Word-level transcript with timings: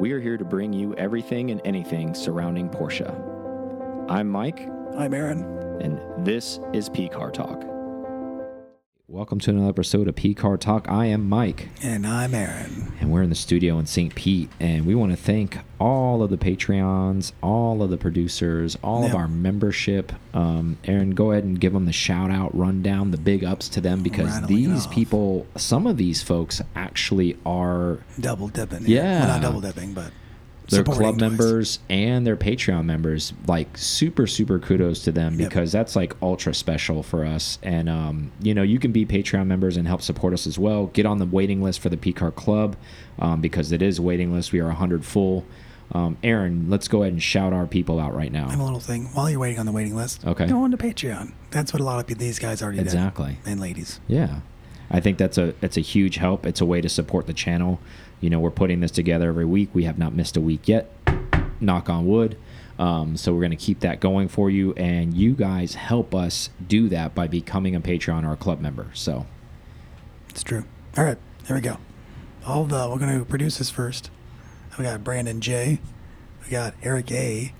we 0.00 0.12
are 0.12 0.20
here 0.20 0.38
to 0.38 0.46
bring 0.46 0.72
you 0.72 0.94
everything 0.94 1.50
and 1.50 1.60
anything 1.62 2.14
surrounding 2.14 2.70
Porsche. 2.70 3.06
I'm 4.08 4.28
Mike, 4.30 4.66
I'm 4.96 5.12
Aaron. 5.12 5.42
and 5.82 6.00
this 6.24 6.58
is 6.72 6.88
P 6.88 7.06
Car 7.06 7.30
Talk. 7.30 7.62
Welcome 9.12 9.40
to 9.40 9.50
another 9.50 9.70
episode 9.70 10.06
of 10.06 10.14
P 10.14 10.34
Car 10.34 10.56
Talk. 10.56 10.88
I 10.88 11.06
am 11.06 11.28
Mike, 11.28 11.68
And 11.82 12.06
I'm 12.06 12.32
Aaron. 12.32 12.92
and 13.00 13.10
we're 13.10 13.22
in 13.22 13.28
the 13.28 13.34
studio 13.34 13.76
in 13.80 13.86
St. 13.86 14.14
Pete, 14.14 14.48
and 14.60 14.86
we 14.86 14.94
want 14.94 15.10
to 15.10 15.16
thank 15.16 15.58
all 15.80 16.22
of 16.22 16.30
the 16.30 16.36
Patreons, 16.36 17.32
all 17.42 17.82
of 17.82 17.90
the 17.90 17.96
producers, 17.96 18.78
all 18.84 19.04
of 19.04 19.12
our 19.16 19.26
membership. 19.26 20.12
Um, 20.32 20.78
Aaron, 20.84 21.10
go 21.16 21.32
ahead 21.32 21.42
and 21.42 21.58
give 21.58 21.72
them 21.72 21.86
the 21.86 21.92
shout 21.92 22.30
out, 22.30 22.56
rundown, 22.56 23.10
the 23.10 23.18
big 23.18 23.42
ups 23.42 23.68
to 23.70 23.80
them 23.80 24.04
because 24.04 24.28
Rattling 24.42 24.72
these 24.74 24.86
people, 24.86 25.44
some 25.56 25.88
of 25.88 25.96
these 25.96 26.22
folks 26.22 26.62
actually 26.76 27.36
are 27.44 27.98
Double 28.20 28.46
dipping. 28.46 28.84
Yeah. 28.86 29.20
Well, 29.24 29.28
not 29.28 29.42
double 29.42 29.60
dipping, 29.60 29.92
but 29.92 30.12
their 30.70 30.84
club 30.84 31.18
twice. 31.18 31.20
members 31.20 31.78
and 31.88 32.26
their 32.26 32.36
Patreon 32.36 32.84
members. 32.84 33.32
Like 33.46 33.76
super, 33.76 34.26
super 34.26 34.58
kudos 34.58 35.02
to 35.04 35.12
them 35.12 35.38
Yep. 35.38 35.48
because 35.48 35.72
that's 35.72 35.96
like 35.96 36.14
ultra 36.22 36.54
special 36.54 37.02
for 37.02 37.24
us. 37.24 37.58
And 37.62 37.88
um, 37.88 38.32
you 38.40 38.54
know, 38.54 38.62
you 38.62 38.78
can 38.78 38.92
be 38.92 39.04
Patreon 39.06 39.46
members 39.46 39.76
and 39.76 39.86
help 39.86 40.02
support 40.02 40.32
us 40.32 40.46
as 40.46 40.58
well. 40.58 40.86
Get 40.86 41.06
on 41.06 41.18
the 41.18 41.26
waiting 41.26 41.62
list 41.62 41.80
for 41.80 41.88
the 41.88 41.96
PCAR 41.96 42.34
Club 42.34 42.76
um, 43.18 43.40
because 43.40 43.72
it 43.72 43.82
is 43.82 43.98
a 43.98 44.02
waiting 44.02 44.32
list. 44.32 44.52
We 44.52 44.60
are 44.60 44.66
100 44.66 45.04
full. 45.04 45.44
Um, 45.92 46.16
Aaron, 46.22 46.70
let's 46.70 46.86
go 46.86 47.02
ahead 47.02 47.12
and 47.14 47.20
shout 47.22 47.52
our 47.52 47.66
people 47.66 47.98
out 47.98 48.14
right 48.14 48.30
now. 48.30 48.46
I 48.46 48.50
have 48.52 48.60
a 48.60 48.64
little 48.64 48.78
thing. 48.78 49.06
While 49.12 49.28
you're 49.28 49.40
waiting 49.40 49.58
on 49.58 49.66
the 49.66 49.72
waiting 49.72 49.96
list, 49.96 50.24
Okay. 50.24 50.46
go 50.46 50.62
on 50.62 50.70
to 50.70 50.76
Patreon. 50.76 51.32
That's 51.50 51.72
what 51.72 51.80
a 51.80 51.84
lot 51.84 52.08
of 52.08 52.18
these 52.18 52.38
guys 52.38 52.62
already 52.62 52.78
Exactly. 52.78 53.38
did. 53.42 53.50
And 53.50 53.60
ladies. 53.60 53.98
Yeah, 54.06 54.40
I 54.88 55.00
think 55.00 55.18
that's 55.18 55.36
a 55.36 55.52
it's 55.60 55.76
a 55.76 55.80
huge 55.80 56.14
help. 56.16 56.46
It's 56.46 56.60
a 56.60 56.64
way 56.64 56.80
to 56.80 56.88
support 56.88 57.26
the 57.26 57.32
channel. 57.32 57.80
You 58.20 58.30
know, 58.30 58.40
we're 58.40 58.50
putting 58.50 58.80
this 58.80 58.90
together 58.90 59.28
every 59.28 59.44
week. 59.44 59.70
We 59.72 59.84
have 59.84 59.98
not 59.98 60.14
missed 60.14 60.36
a 60.36 60.40
week 60.40 60.68
yet. 60.68 60.92
Knock 61.60 61.88
on 61.88 62.06
wood. 62.06 62.36
Um, 62.78 63.16
so 63.16 63.34
we're 63.34 63.40
going 63.40 63.50
to 63.50 63.56
keep 63.56 63.80
that 63.80 64.00
going 64.00 64.28
for 64.28 64.48
you, 64.48 64.72
and 64.74 65.12
you 65.12 65.34
guys 65.34 65.74
help 65.74 66.14
us 66.14 66.48
do 66.66 66.88
that 66.88 67.14
by 67.14 67.26
becoming 67.26 67.74
a 67.76 67.80
Patreon 67.80 68.26
or 68.26 68.32
a 68.32 68.36
club 68.38 68.60
member. 68.60 68.88
So 68.94 69.26
It's 70.30 70.42
true. 70.42 70.64
All 70.96 71.04
right, 71.04 71.18
here 71.46 71.56
we 71.56 71.60
go. 71.62 71.76
All 72.46 72.64
the 72.64 72.88
we're 72.90 72.98
going 72.98 73.18
to 73.18 73.24
produce 73.26 73.58
this 73.58 73.68
first. 73.68 74.10
We 74.78 74.84
got 74.84 75.04
Brandon 75.04 75.42
J. 75.42 75.78
We 76.42 76.50
got 76.50 76.72
Eric 76.82 77.12
A. 77.12 77.52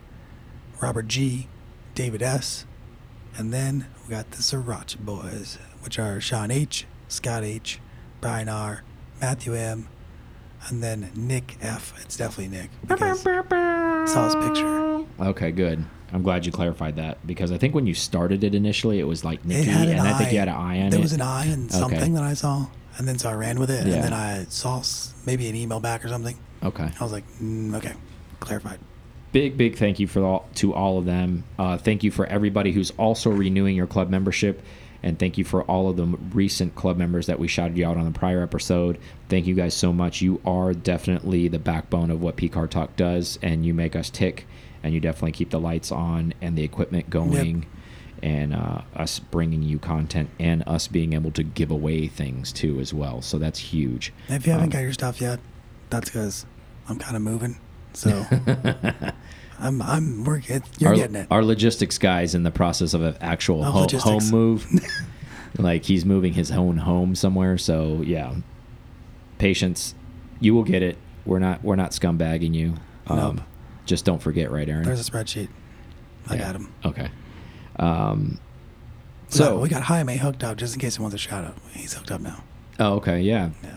Robert 0.80 1.06
G. 1.06 1.48
David 1.94 2.22
S. 2.22 2.64
And 3.36 3.52
then 3.52 3.88
we 4.04 4.10
got 4.10 4.30
the 4.30 4.38
Sriracha 4.38 4.98
Boys, 5.00 5.58
which 5.82 5.98
are 5.98 6.18
Sean 6.18 6.50
H. 6.50 6.86
Scott 7.08 7.44
H. 7.44 7.78
Brian 8.22 8.48
R. 8.48 8.84
Matthew 9.20 9.54
M. 9.54 9.89
And 10.68 10.82
then 10.82 11.10
Nick 11.16 11.56
F. 11.62 11.94
It's 12.02 12.16
definitely 12.16 12.56
Nick. 12.58 12.70
Because 12.86 13.22
saw 13.22 14.24
his 14.26 14.34
picture. 14.46 15.04
okay, 15.20 15.50
good. 15.52 15.84
I'm 16.12 16.22
glad 16.22 16.44
you 16.44 16.52
clarified 16.52 16.96
that 16.96 17.24
because 17.26 17.52
I 17.52 17.58
think 17.58 17.74
when 17.74 17.86
you 17.86 17.94
started 17.94 18.42
it 18.44 18.54
initially, 18.54 18.98
it 18.98 19.04
was 19.04 19.24
like 19.24 19.44
Nikki, 19.44 19.70
an 19.70 19.88
and 19.88 20.00
I 20.00 20.18
think 20.18 20.32
you 20.32 20.38
had 20.40 20.48
an 20.48 20.54
eye 20.54 20.74
on 20.74 20.76
there 20.78 20.86
it. 20.88 20.90
There 20.90 21.00
was 21.00 21.12
an 21.12 21.22
eye 21.22 21.46
and 21.46 21.70
something 21.70 22.14
that 22.14 22.24
I 22.24 22.34
saw, 22.34 22.66
and 22.98 23.06
then 23.06 23.16
so 23.18 23.30
I 23.30 23.34
ran 23.34 23.60
with 23.60 23.70
it, 23.70 23.86
Yeah. 23.86 23.94
and 23.94 24.04
then 24.04 24.12
I 24.12 24.44
saw 24.48 24.82
maybe 25.24 25.48
an 25.48 25.54
email 25.54 25.78
back 25.78 26.04
or 26.04 26.08
something. 26.08 26.36
okay. 26.64 26.90
I 26.98 27.02
was 27.04 27.12
like, 27.12 27.24
mm, 27.40 27.74
okay, 27.76 27.92
clarified. 28.40 28.80
big 29.32 29.56
big 29.56 29.76
thank 29.76 30.00
you 30.00 30.08
for 30.08 30.24
all 30.24 30.48
to 30.56 30.74
all 30.74 30.98
of 30.98 31.04
them 31.04 31.44
uh, 31.60 31.78
thank 31.78 32.02
you 32.02 32.10
for 32.10 32.26
everybody 32.26 32.72
who's 32.72 32.90
also 32.98 33.30
renewing 33.30 33.76
your 33.76 33.86
club 33.86 34.10
membership 34.10 34.60
and 35.02 35.18
thank 35.18 35.38
you 35.38 35.44
for 35.44 35.62
all 35.62 35.88
of 35.88 35.96
the 35.96 36.04
recent 36.04 36.74
club 36.74 36.96
members 36.96 37.26
that 37.26 37.38
we 37.38 37.48
shouted 37.48 37.76
you 37.76 37.86
out 37.86 37.96
on 37.96 38.04
the 38.04 38.10
prior 38.18 38.42
episode. 38.42 38.98
Thank 39.28 39.46
you 39.46 39.54
guys 39.54 39.74
so 39.74 39.92
much. 39.92 40.20
You 40.20 40.40
are 40.44 40.72
definitely 40.74 41.48
the 41.48 41.58
backbone 41.58 42.10
of 42.10 42.20
what 42.20 42.36
pcar 42.36 42.68
talk 42.68 42.96
does 42.96 43.38
and 43.42 43.64
you 43.64 43.72
make 43.74 43.96
us 43.96 44.10
tick 44.10 44.46
and 44.82 44.92
you 44.94 45.00
definitely 45.00 45.32
keep 45.32 45.50
the 45.50 45.60
lights 45.60 45.90
on 45.92 46.34
and 46.40 46.56
the 46.56 46.62
equipment 46.64 47.08
going 47.10 47.66
and 48.22 48.54
uh, 48.54 48.82
us 48.94 49.18
bringing 49.18 49.62
you 49.62 49.78
content 49.78 50.28
and 50.38 50.62
us 50.66 50.86
being 50.88 51.14
able 51.14 51.30
to 51.30 51.42
give 51.42 51.70
away 51.70 52.06
things 52.06 52.52
too 52.52 52.78
as 52.80 52.92
well. 52.92 53.22
So 53.22 53.38
that's 53.38 53.58
huge. 53.58 54.12
If 54.28 54.46
you 54.46 54.52
haven't 54.52 54.66
Um, 54.66 54.70
got 54.70 54.80
your 54.80 54.92
stuff 54.92 55.20
yet, 55.20 55.40
that's 55.88 56.10
because 56.10 56.44
I'm 56.88 56.98
kind 56.98 57.16
of 57.16 57.22
moving. 57.22 57.58
So 57.94 58.10
I'm 59.60 59.82
I'm 59.82 60.24
working. 60.24 60.62
You're 60.78 60.90
our, 60.90 60.96
getting 60.96 61.16
it. 61.16 61.26
Our 61.30 61.44
logistics 61.44 61.98
guy's 61.98 62.34
in 62.34 62.42
the 62.42 62.50
process 62.50 62.94
of 62.94 63.02
an 63.02 63.16
actual 63.20 63.62
Oh, 63.64 63.70
ho- 63.86 63.98
home 63.98 64.30
move. 64.30 64.66
like 65.58 65.84
he's 65.84 66.04
moving 66.04 66.32
his 66.32 66.50
own 66.50 66.78
home 66.78 67.14
somewhere. 67.14 67.58
So 67.58 68.02
yeah, 68.04 68.34
patience. 69.38 69.94
You 70.40 70.54
will 70.54 70.64
get 70.64 70.82
it. 70.82 70.96
We're 71.26 71.38
not 71.38 71.62
we're 71.62 71.76
not 71.76 71.90
scumbagging 71.90 72.54
you. 72.54 72.74
Um, 73.06 73.36
Nope. 73.36 73.40
Just 73.86 74.04
don't 74.04 74.22
forget, 74.22 74.50
right, 74.50 74.68
Aaron? 74.68 74.84
There's 74.84 75.06
a 75.06 75.10
spreadsheet. 75.10 75.48
I 76.28 76.34
Yeah. 76.34 76.40
got 76.40 76.56
him. 76.56 76.72
Okay. 76.84 77.10
Um, 77.76 78.38
So 79.28 79.44
so 79.44 79.58
we 79.60 79.68
got 79.68 79.82
Jaime 79.82 80.16
hooked 80.16 80.44
up 80.44 80.56
just 80.56 80.74
in 80.74 80.80
case 80.80 80.96
he 80.96 81.02
wants 81.02 81.14
a 81.14 81.18
shout 81.18 81.44
out. 81.44 81.56
He's 81.72 81.92
hooked 81.94 82.10
up 82.10 82.20
now. 82.20 82.42
oh, 82.78 82.94
okay, 82.94 83.20
yeah, 83.20 83.50
Yeah. 83.62 83.76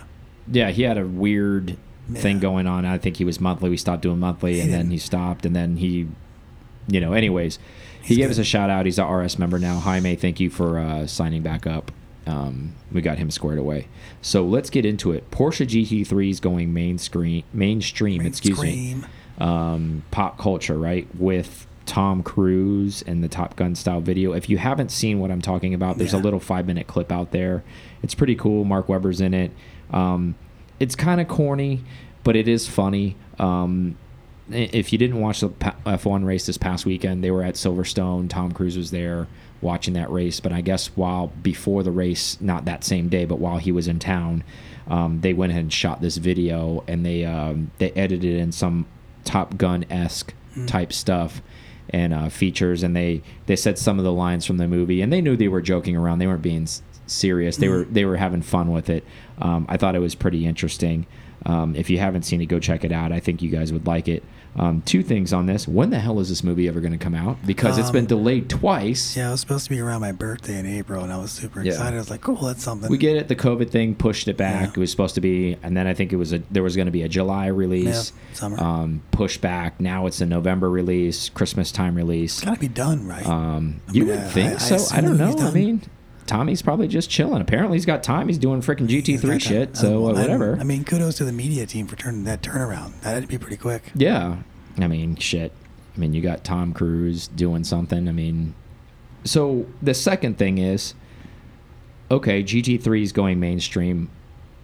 yeah. 0.52 0.70
He 0.72 0.84
had 0.84 0.98
a 0.98 1.06
weird 1.06 1.78
thing 2.12 2.40
going 2.40 2.68
on. 2.68 2.86
I 2.86 2.98
think 2.98 3.18
he 3.18 3.26
was 3.26 3.40
monthly. 3.40 3.70
We 3.70 3.78
stopped 3.78 4.02
doing 4.02 4.20
monthly, 4.20 4.60
and 4.60 4.72
then 4.72 4.90
he 4.92 4.98
stopped, 4.98 5.46
and 5.46 5.56
then 5.56 5.78
he, 5.78 6.08
you 6.88 7.00
know. 7.00 7.14
Anyways, 7.14 7.60
he 8.02 8.16
gave 8.16 8.26
good. 8.26 8.32
us 8.32 8.38
a 8.40 8.44
shout 8.44 8.70
out. 8.70 8.86
He's 8.86 9.00
a 9.00 9.06
RS 9.06 9.40
member 9.40 9.60
now. 9.60 9.80
Jaime, 9.80 10.16
thank 10.16 10.40
you 10.40 10.50
for 10.50 10.80
uh, 10.80 11.08
signing 11.08 11.42
back 11.42 11.66
up. 11.66 11.92
Um, 12.26 12.76
we 12.92 13.02
got 13.02 13.18
him 13.18 13.32
squared 13.32 13.60
away. 13.60 13.88
So 14.22 14.46
let's 14.46 14.70
get 14.70 14.86
into 14.86 15.12
it. 15.12 15.30
Porsche 15.32 15.68
GT3 15.68 16.30
is 16.30 16.40
going 16.40 16.74
main 16.74 16.98
screen, 16.98 17.44
mainstream. 17.54 18.26
excuse 18.26 18.62
me. 18.62 18.98
Um, 19.40 20.04
pop 20.12 20.38
culture, 20.38 20.78
right? 20.78 21.08
With 21.16 21.68
Tom 21.86 22.24
Cruise 22.24 23.02
and 23.02 23.24
the 23.24 23.28
Top 23.28 23.56
Gun 23.56 23.76
style 23.76 24.00
video. 24.00 24.34
If 24.34 24.50
you 24.50 24.58
haven't 24.58 24.90
seen 24.90 25.20
what 25.20 25.32
I'm 25.32 25.42
talking 25.42 25.74
about, 25.74 25.98
there's 25.98 26.14
a 26.14 26.18
little 26.18 26.40
five 26.40 26.66
minute 26.66 26.88
clip 26.88 27.12
out 27.12 27.32
there. 27.32 27.64
It's 28.02 28.16
pretty 28.16 28.36
cool. 28.36 28.64
Mark 28.64 28.88
Webber's 28.88 29.20
in 29.20 29.34
it. 29.34 29.52
Um, 29.92 30.36
it's 30.84 30.96
kind 30.96 31.22
of 31.22 31.30
corny, 31.30 31.82
but 32.26 32.36
it 32.36 32.50
is 32.50 32.68
funny. 32.68 33.16
Um, 33.40 33.98
if 34.52 34.92
you 34.92 35.00
didn't 35.00 35.22
watch 35.22 35.40
the 35.40 35.50
F1 35.50 36.26
race 36.26 36.46
this 36.46 36.58
past 36.58 36.86
weekend, 36.86 37.24
they 37.24 37.32
were 37.32 37.42
at 37.42 37.56
Silverstone. 37.56 38.30
Tom 38.30 38.52
Cruise 38.52 38.76
was 38.78 38.92
there 38.92 39.30
watching 39.62 39.94
that 39.94 40.12
race. 40.12 40.42
But 40.42 40.52
I 40.52 40.60
guess 40.60 40.88
while 40.88 41.28
before 41.28 41.84
the 41.84 41.92
race, 41.92 42.38
not 42.42 42.66
that 42.66 42.84
same 42.84 43.08
day, 43.08 43.24
but 43.24 43.40
while 43.40 43.60
he 43.60 43.72
was 43.72 43.88
in 43.88 44.00
town, 44.00 44.44
um, 44.90 45.22
they 45.22 45.32
went 45.32 45.52
ahead 45.54 45.64
and 45.64 45.72
shot 45.72 46.02
this 46.02 46.18
video 46.18 46.84
and 46.86 47.06
they 47.06 47.24
um, 47.24 47.72
they 47.78 47.92
edited 47.92 48.36
in 48.36 48.52
some 48.52 48.86
Top 49.24 49.56
Gun 49.56 49.86
esque 49.90 50.34
type 50.68 50.92
stuff 50.92 51.42
and 51.90 52.14
uh, 52.14 52.28
features, 52.28 52.84
and 52.84 52.94
they 52.94 53.22
they 53.46 53.56
said 53.56 53.80
some 53.80 54.00
of 54.00 54.04
the 54.04 54.12
lines 54.12 54.46
from 54.46 54.58
the 54.58 54.68
movie, 54.68 55.02
and 55.02 55.14
they 55.14 55.22
knew 55.22 55.38
they 55.38 55.48
were 55.48 55.62
joking 55.62 55.96
around. 55.96 56.20
They 56.20 56.28
weren't 56.28 56.42
being 56.42 56.68
serious. 57.08 57.58
They 57.58 57.70
were 57.70 57.84
they 57.84 58.06
were 58.06 58.18
having 58.18 58.42
fun 58.42 58.72
with 58.72 58.90
it. 58.90 59.04
Um, 59.40 59.66
I 59.70 59.78
thought 59.78 59.96
it 59.96 60.00
was 60.00 60.16
pretty 60.16 60.46
interesting. 60.46 61.06
Um, 61.46 61.76
if 61.76 61.90
you 61.90 61.98
haven't 61.98 62.24
seen 62.24 62.40
it, 62.42 62.46
go 62.46 62.58
check 62.60 62.86
it 62.86 62.92
out. 62.94 63.12
I 63.12 63.20
think 63.20 63.42
you 63.42 63.50
guys 63.50 63.74
would 63.74 63.86
like 63.86 64.08
it. 64.08 64.24
Um, 64.56 64.82
two 64.86 65.02
things 65.04 65.34
on 65.34 65.48
this: 65.48 65.68
when 65.68 65.90
the 65.90 66.00
hell 66.00 66.20
is 66.20 66.30
this 66.30 66.44
movie 66.44 66.68
ever 66.70 66.80
going 66.80 66.92
to 66.94 66.98
come 67.00 67.16
out? 67.16 67.38
Because 67.46 67.78
it's 67.80 67.90
been 67.90 68.04
Um, 68.04 68.08
delayed 68.08 68.50
twice. 68.50 69.18
Yeah, 69.18 69.30
it 69.30 69.32
was 69.32 69.42
supposed 69.42 69.64
to 69.66 69.72
be 69.72 69.80
around 69.80 70.02
my 70.02 70.12
birthday 70.12 70.60
in 70.60 70.66
April, 70.68 71.04
and 71.04 71.12
I 71.12 71.18
was 71.18 71.32
super 71.32 71.62
Yeah. 71.64 71.72
excited. 71.72 71.96
I 71.96 71.98
was 71.98 72.12
like, 72.12 72.22
cool, 72.22 72.36
that's 72.36 72.64
something. 72.64 72.88
We 72.90 73.00
get 73.00 73.18
it. 73.18 73.28
The 73.30 73.36
COVID 73.36 73.72
thing 73.72 73.96
pushed 73.96 74.28
it 74.28 74.38
back. 74.38 74.62
Yeah. 74.68 74.70
It 74.70 74.78
was 74.78 74.92
supposed 74.92 75.16
to 75.16 75.22
be, 75.22 75.58
and 75.64 75.76
then 75.76 75.88
I 75.88 75.96
think 75.96 76.14
it 76.14 76.18
was 76.18 76.32
a 76.34 76.44
there 76.52 76.62
was 76.64 76.76
going 76.76 76.86
to 76.86 76.92
be 76.92 77.02
a 77.02 77.10
July 77.10 77.48
release. 77.48 78.14
Yeah, 78.16 78.36
summer. 78.36 78.62
Um, 78.64 79.02
pushed 79.12 79.42
back. 79.42 79.82
Now 79.82 80.06
it's 80.06 80.22
a 80.22 80.26
November 80.28 80.70
release, 80.70 81.30
Christmas 81.30 81.72
time 81.72 81.96
release. 81.96 82.38
It's 82.38 82.46
got 82.46 82.54
to 82.54 82.60
be 82.60 82.68
done, 82.68 83.08
right? 83.08 83.26
Um, 83.28 83.82
you 83.92 84.06
mean, 84.06 84.12
would 84.12 84.20
I- 84.20 84.30
think 84.30 84.52
I- 84.52 84.56
I 84.56 84.58
so. 84.60 84.76
I, 84.76 84.78
assume 84.78 85.18
don't 85.18 85.18
know. 85.18 85.48
I 85.48 85.52
mean, 85.52 85.82
Tommy's 86.28 86.62
probably 86.62 86.88
just 86.88 87.10
chilling. 87.10 87.42
Apparently, 87.42 87.76
he's 87.78 87.86
got 87.86 88.02
time. 88.04 88.28
He's 88.28 88.38
doing 88.38 88.62
freaking 88.62 88.88
GT3 88.88 89.42
shit. 89.42 89.76
So 89.78 90.08
uh, 90.08 90.14
whatever. 90.14 90.58
I 90.60 90.64
mean, 90.64 90.84
kudos 90.84 91.18
to 91.18 91.26
the 91.26 91.32
media 91.34 91.66
team 91.66 91.88
for 91.88 91.96
turning 91.96 92.24
that 92.26 92.42
turnaround. 92.42 93.00
That 93.02 93.14
had 93.14 93.22
to 93.24 93.28
be 93.28 93.38
pretty 93.38 93.58
quick. 93.58 93.92
yeah. 93.96 94.38
I 94.80 94.88
mean, 94.88 95.16
shit. 95.18 95.52
I 95.96 96.00
mean, 96.00 96.14
you 96.14 96.22
got 96.22 96.44
Tom 96.44 96.74
Cruise 96.74 97.28
doing 97.28 97.64
something. 97.64 98.08
I 98.08 98.12
mean, 98.12 98.56
so 99.24 99.68
the 99.84 99.94
second 99.94 100.38
thing 100.40 100.58
is, 100.58 100.96
okay, 102.10 102.42
GT3 102.44 103.04
is 103.04 103.12
going 103.12 103.40
mainstream. 103.40 104.10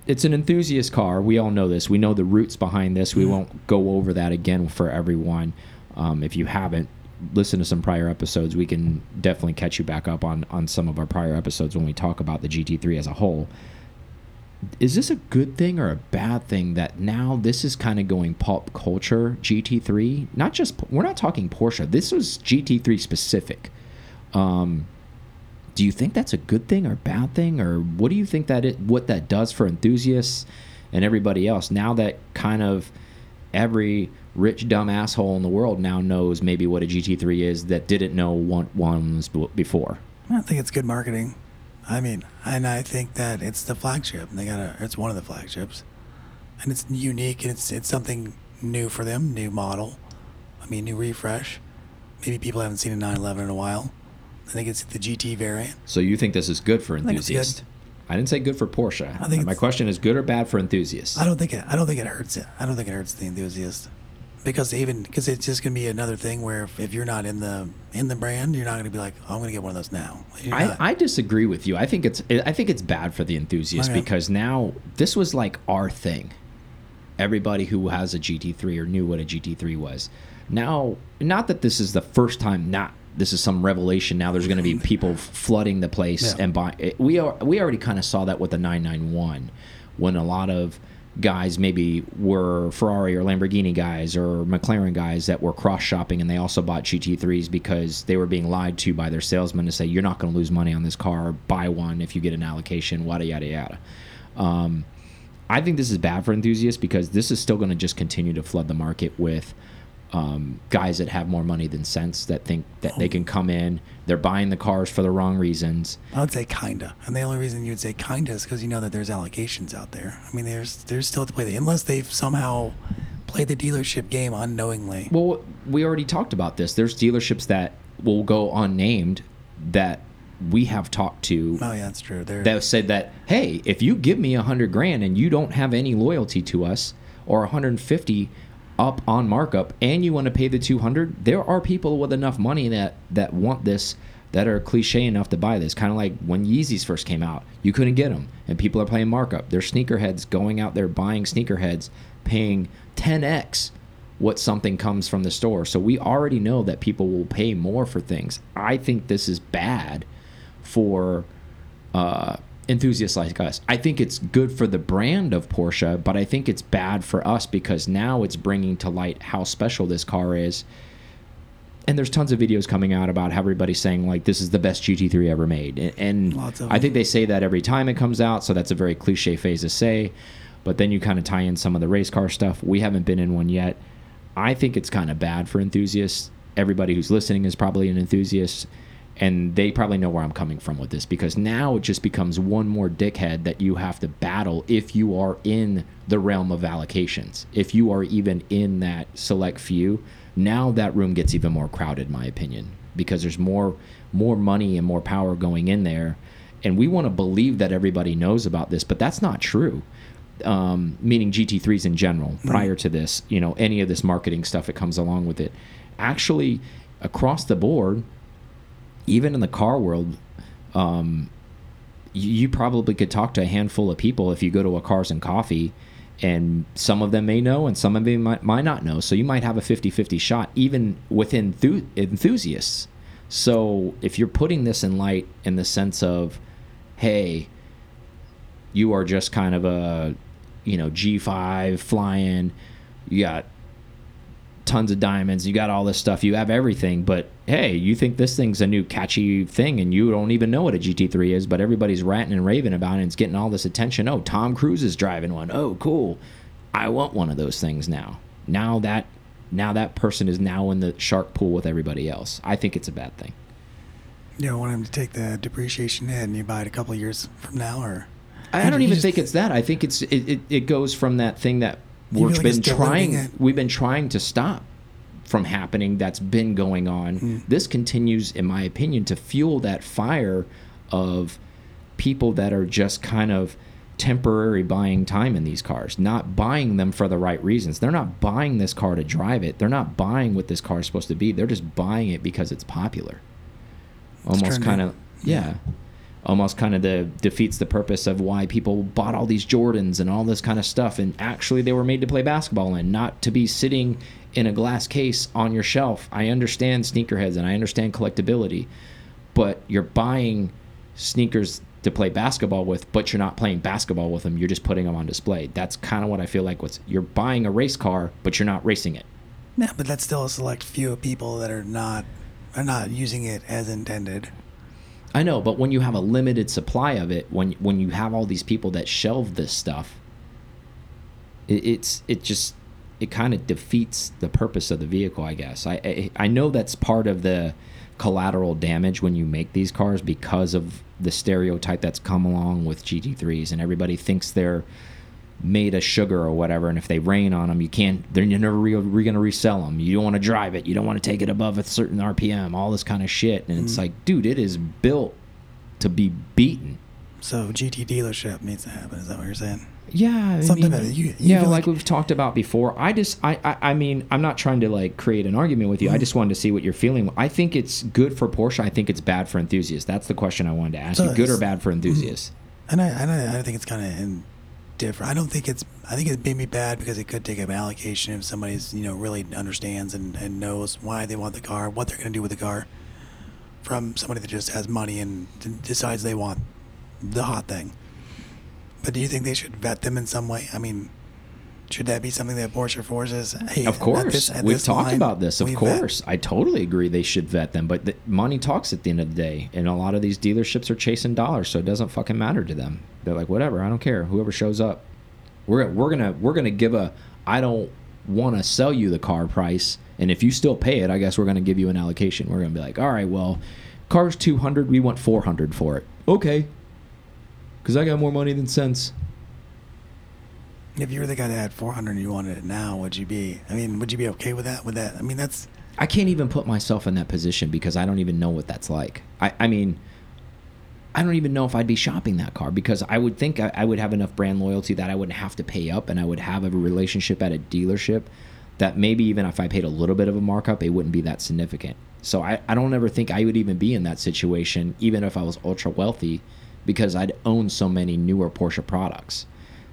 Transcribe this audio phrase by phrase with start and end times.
[0.07, 1.21] It's an enthusiast car.
[1.21, 1.89] We all know this.
[1.89, 3.15] We know the roots behind this.
[3.15, 3.29] We Mhm.
[3.29, 5.53] won't go over that again for everyone.
[5.95, 6.89] Um, if you haven't,
[7.33, 8.55] listen to some prior episodes.
[8.55, 11.85] We can definitely catch you back up on on some of our prior episodes when
[11.85, 13.47] we talk about the GT3 as a whole.
[14.79, 18.07] Is this a good thing or a bad thing that now this is kind of
[18.09, 20.27] going pop culture GT3?
[20.35, 21.89] Not just we're not talking Porsche.
[21.89, 23.71] This was GT3 specific.
[24.33, 24.87] Um,
[25.75, 28.47] do you think that's a good thing or bad thing, or what do you think
[28.47, 30.45] that it what that does for enthusiasts
[30.91, 31.71] and everybody else?
[31.71, 32.91] Now that kind of
[33.53, 37.87] every rich dumb asshole in the world now knows maybe what a GT3 is that
[37.87, 39.97] didn't know one ones before.
[40.29, 41.35] I think it's good marketing.
[41.89, 44.29] I mean, and I think that it's the flagship.
[44.31, 45.83] They got it's one of the flagships,
[46.61, 49.97] and it's unique and it's it's something new for them, new model.
[50.61, 51.59] I mean, new refresh.
[52.21, 53.91] Maybe people haven't seen a 911 in a while.
[54.47, 55.75] I think it's the GT variant.
[55.85, 57.35] So you think this is good for I think it's good.
[57.35, 57.63] enthusiasts?
[58.09, 59.21] I didn't say good for Porsche.
[59.21, 61.17] I think My question is good or bad for enthusiasts?
[61.17, 61.63] I don't think it.
[61.67, 62.45] I don't think it hurts it.
[62.59, 63.87] I don't think it hurts the enthusiast
[64.43, 67.39] because even because it's just gonna be another thing where if, if you're not in
[67.39, 69.75] the in the brand, you're not gonna be like, oh, I'm gonna get one of
[69.75, 70.25] those now.
[70.41, 70.77] You're I, not.
[70.79, 71.75] I disagree with you.
[71.77, 73.99] I think it's I think it's bad for the enthusiast Okay.
[73.99, 76.31] because now this was like our thing.
[77.17, 80.09] Everybody who has a GT3 or knew what a GT3 was.
[80.47, 82.71] Now, not that this is the first time.
[82.71, 84.17] Not this is some revelation.
[84.17, 86.43] Now there's going to be people flooding the place Yeah.
[86.45, 86.93] and buy.
[86.97, 89.51] We are we already kind of saw that with the 991
[89.97, 90.79] when a lot of
[91.19, 96.29] guys maybe were Ferrari or Lamborghini guys or McLaren guys that were cross shopping and
[96.29, 99.85] they also bought GT3s because they were being lied to by their salesman to say
[99.85, 101.33] you're not going to lose money on this car.
[101.33, 103.79] Buy one if you get an allocation yada yada yada.
[104.37, 104.85] Um,
[105.49, 108.33] I think this is bad for enthusiasts because this is still going to just continue
[108.33, 109.53] to flood the market with
[110.11, 113.79] um, guys that have more money than sense that think that they can come in
[114.07, 117.37] they're buying the cars for the wrong reasons I would say kinda, and the only
[117.37, 120.19] reason you'd say kinda is because you know that there's allegations out there.
[120.27, 122.71] I mean, there's there's still to play the unless they've somehow
[123.27, 125.07] played the dealership game unknowingly.
[125.11, 126.73] Well, we already talked about this.
[126.73, 127.73] There's dealerships that
[128.03, 129.21] will go unnamed
[129.71, 129.99] that
[130.49, 132.23] we have talked to Oh yeah, that's true.
[132.23, 135.51] There, that said that, hey, if you give me a hundred grand and you don't
[135.51, 136.93] have any loyalty to us
[137.25, 138.29] or 150
[138.79, 142.39] up on markup and you want to pay the 200, there are people with enough
[142.39, 143.95] money that that want this
[144.31, 145.73] that are cliche enough to buy this.
[145.73, 148.85] Kind of like when Yeezys first came out, you couldn't get them, and people are
[148.85, 149.49] playing markup.
[149.49, 151.89] They're sneakerheads going out there buying sneakerheads,
[152.23, 153.71] paying 10x
[154.19, 155.65] what something comes from the store.
[155.65, 158.39] So we already know that people will pay more for things.
[158.55, 160.05] I think this is bad
[160.61, 161.25] for
[161.93, 162.35] uh,
[162.69, 163.59] enthusiasts like us.
[163.67, 167.27] I think it's good for the brand of Porsche, but I think it's bad for
[167.27, 170.63] us because now it's bringing to light how special this car is.
[171.87, 174.59] And there's tons of videos coming out about how everybody's saying like this is the
[174.59, 177.89] best GT3 ever made, and, and Lots of I think they say that every time
[177.89, 180.11] it comes out, so that's a very cliche phase to say.
[180.63, 182.61] But then you kind of tie in some of the race car stuff.
[182.61, 183.75] We haven't been in one yet.
[184.37, 186.29] I think it's kind of bad for enthusiasts.
[186.55, 188.67] Everybody who's listening is probably an enthusiast,
[189.19, 192.39] and they probably know where I'm coming from with this because now it just becomes
[192.39, 196.61] one more dickhead that you have to battle if you are in the realm of
[196.61, 197.45] allocations.
[197.53, 200.01] If you are even in that select few,
[200.35, 203.75] now that room gets even more crowded, in my opinion, because there's more
[204.11, 206.17] more money and more power going in there,
[206.63, 209.83] and we want to believe that everybody knows about this, but that's not true
[210.45, 214.67] um, meaning GT3s in general, prior to this, you know, any of this marketing stuff
[214.67, 215.51] that comes along with it.
[215.97, 216.61] Actually,
[217.01, 218.03] across the board,
[219.09, 220.17] even in the car world,
[220.73, 221.29] um,
[222.13, 224.81] you, you probably could talk to a handful of people if you go to a
[224.81, 225.73] Cars and Coffee,
[226.21, 228.99] and some of them may know and some of them might, might not know.
[228.99, 232.87] So you might have a 50 50 shot, even within thu enthusiasts.
[233.29, 236.39] So if you're putting this in light in the sense of,
[236.97, 237.47] hey,
[238.73, 240.15] you are just kind of a
[240.63, 242.51] you know G5 flying
[243.07, 243.45] you got
[244.65, 248.17] tons of diamonds you got all this stuff you have everything but hey you think
[248.17, 251.47] this thing's a new catchy thing and you don't even know what a GT3 is
[251.47, 254.07] but everybody's ranting and raving about it and it's getting all this attention.
[254.07, 255.49] Oh Tom Cruise is driving one.
[255.51, 256.19] Oh cool.
[256.73, 258.19] I want one of those things now.
[258.45, 259.07] Now that
[259.51, 262.39] now that person is now in the shark pool with everybody else.
[262.43, 263.33] I think it's a bad thing.
[264.37, 266.93] You don't want him to take the depreciation hit and you buy it a couple
[266.93, 268.07] of years from now, or
[268.53, 269.51] I don't even think it's that.
[269.51, 271.79] I think it's it, it, it goes from that thing that
[272.11, 274.63] we've like been trying we've been trying to stop
[275.29, 277.17] from happening that's been going on.
[277.17, 277.37] Hmm.
[277.47, 280.47] This continues in my opinion to fuel that fire
[280.91, 281.37] of
[281.97, 283.55] people that are just kind of
[283.99, 287.77] temporary buying time in these cars, not buying them for the right reasons.
[287.77, 289.59] They're not buying this car to drive it.
[289.59, 291.31] They're not buying what this car is supposed to be.
[291.31, 293.21] They're just buying it because it's popular.
[294.25, 295.55] Almost kind of yeah
[296.25, 300.09] almost kind of the defeats the purpose of why people bought all these Jordans and
[300.09, 303.21] all this kind of stuff and actually they were made to play basketball in not
[303.21, 303.97] to be sitting
[304.33, 306.07] in a glass case on your shelf.
[306.11, 308.67] I understand sneakerheads and I understand collectability,
[309.33, 310.51] but you're buying
[310.95, 314.37] sneakers to play basketball with, but you're not playing basketball with them.
[314.37, 315.47] You're just putting them on display.
[315.53, 318.45] That's kind of what I feel like what's you're buying a race car, but you're
[318.45, 319.05] not racing it.
[319.57, 322.05] yeah, but that's still a select few of people that are not
[322.55, 324.29] are not using it as intended.
[325.13, 328.13] I know, but when you have a limited supply of it, when when you have
[328.13, 329.95] all these people that shelve this stuff,
[331.47, 332.55] it, it's it just
[332.99, 335.65] it kind of defeats the purpose of the vehicle, I guess.
[335.67, 337.53] I, I I know that's part of the
[337.97, 342.83] collateral damage when you make these cars because of the stereotype that's come along with
[342.85, 344.63] GT3s, and everybody thinks they're
[345.41, 348.03] made of sugar or whatever, and if they rain on them, you can't.
[348.13, 349.79] They're you're never re, re going to resell them.
[349.79, 350.65] You don't want to drive it.
[350.65, 352.53] You don't want to take it above a certain RPM.
[352.53, 353.77] All this kind of shit, and it's Mhm.
[353.77, 355.13] like, dude, it is built
[355.79, 356.77] to be beaten.
[357.21, 358.99] So GT dealership needs to happen.
[358.99, 359.65] Is that what you're saying?
[359.93, 362.77] Yeah, I mean, that you- you yeah, like, like- we've talked about before.
[362.79, 365.81] I just, I, I, I mean, I'm not trying to like create an argument with
[365.81, 365.89] you.
[365.89, 365.99] I Mm-hmm.
[365.99, 367.11] just wanted to see what you're feeling.
[367.17, 368.59] I think it's good for Porsche.
[368.63, 369.85] I think it's bad for enthusiasts.
[369.85, 371.15] That's the question I wanted to ask So you.
[371.15, 372.31] Good or bad for enthusiasts?
[372.69, 374.23] And I, and I, I think it's kind of
[374.77, 375.11] different.
[375.11, 375.65] I don't think it's.
[375.89, 378.73] I think it may be bad because it could take up an allocation if somebody's
[378.75, 382.13] you know really understands and, and knows why they want the car, what they're going
[382.13, 382.67] to do with the car,
[383.63, 385.27] from somebody that just has money and
[385.63, 386.39] decides they want
[387.01, 387.71] the hot thing.
[388.83, 390.47] But do you think they should vet them in some way?
[390.53, 390.89] I mean,
[391.69, 393.33] should that be something that Porsche forces?
[393.49, 395.39] Hey, Of at course, this- at we've talked line, about this.
[395.41, 395.79] Of we vet.
[395.79, 396.87] course, I totally agree.
[396.87, 399.67] They should vet them, but the, money talks at the end of the day, and
[399.67, 402.79] a lot of these dealerships are chasing dollars, so it doesn't fucking matter to them.
[403.03, 404.05] They're like, whatever, I don't care.
[404.05, 404.83] Whoever shows up,
[405.45, 406.91] we're we're gonna we're gonna give a
[407.27, 407.69] I don't
[408.07, 411.17] want to sell you the car price, and if you still pay it, I guess
[411.17, 412.29] we're gonna give you an allocation.
[412.29, 413.39] We're gonna be like, all right, well,
[413.89, 415.85] car's two hundred, we want four hundred for it.
[416.07, 416.47] Okay,
[417.69, 418.93] because I got more money than sense.
[420.77, 423.05] If you were the guy that had 400 and you wanted it now, would you
[423.05, 423.41] be?
[423.47, 424.65] I mean, would you be okay with that?
[424.65, 424.95] With that?
[424.95, 425.47] I mean, that's
[425.77, 428.71] I can't even put myself in that position because I don't even know what that's
[428.71, 429.03] like.
[429.21, 429.79] I, I mean,
[430.95, 433.51] I don't even know if I'd be shopping that car because I would think I,
[433.53, 436.05] I would have enough brand loyalty that I wouldn't have to pay up and I
[436.05, 438.05] would have a relationship at a dealership
[438.57, 441.01] that maybe even if I paid a little bit of a markup, it wouldn't be
[441.01, 441.77] that significant.
[442.01, 445.15] So I, I don't ever think I would even be in that situation, even if
[445.15, 446.21] I was ultra wealthy,
[446.65, 449.25] because I'd own so many newer Porsche products.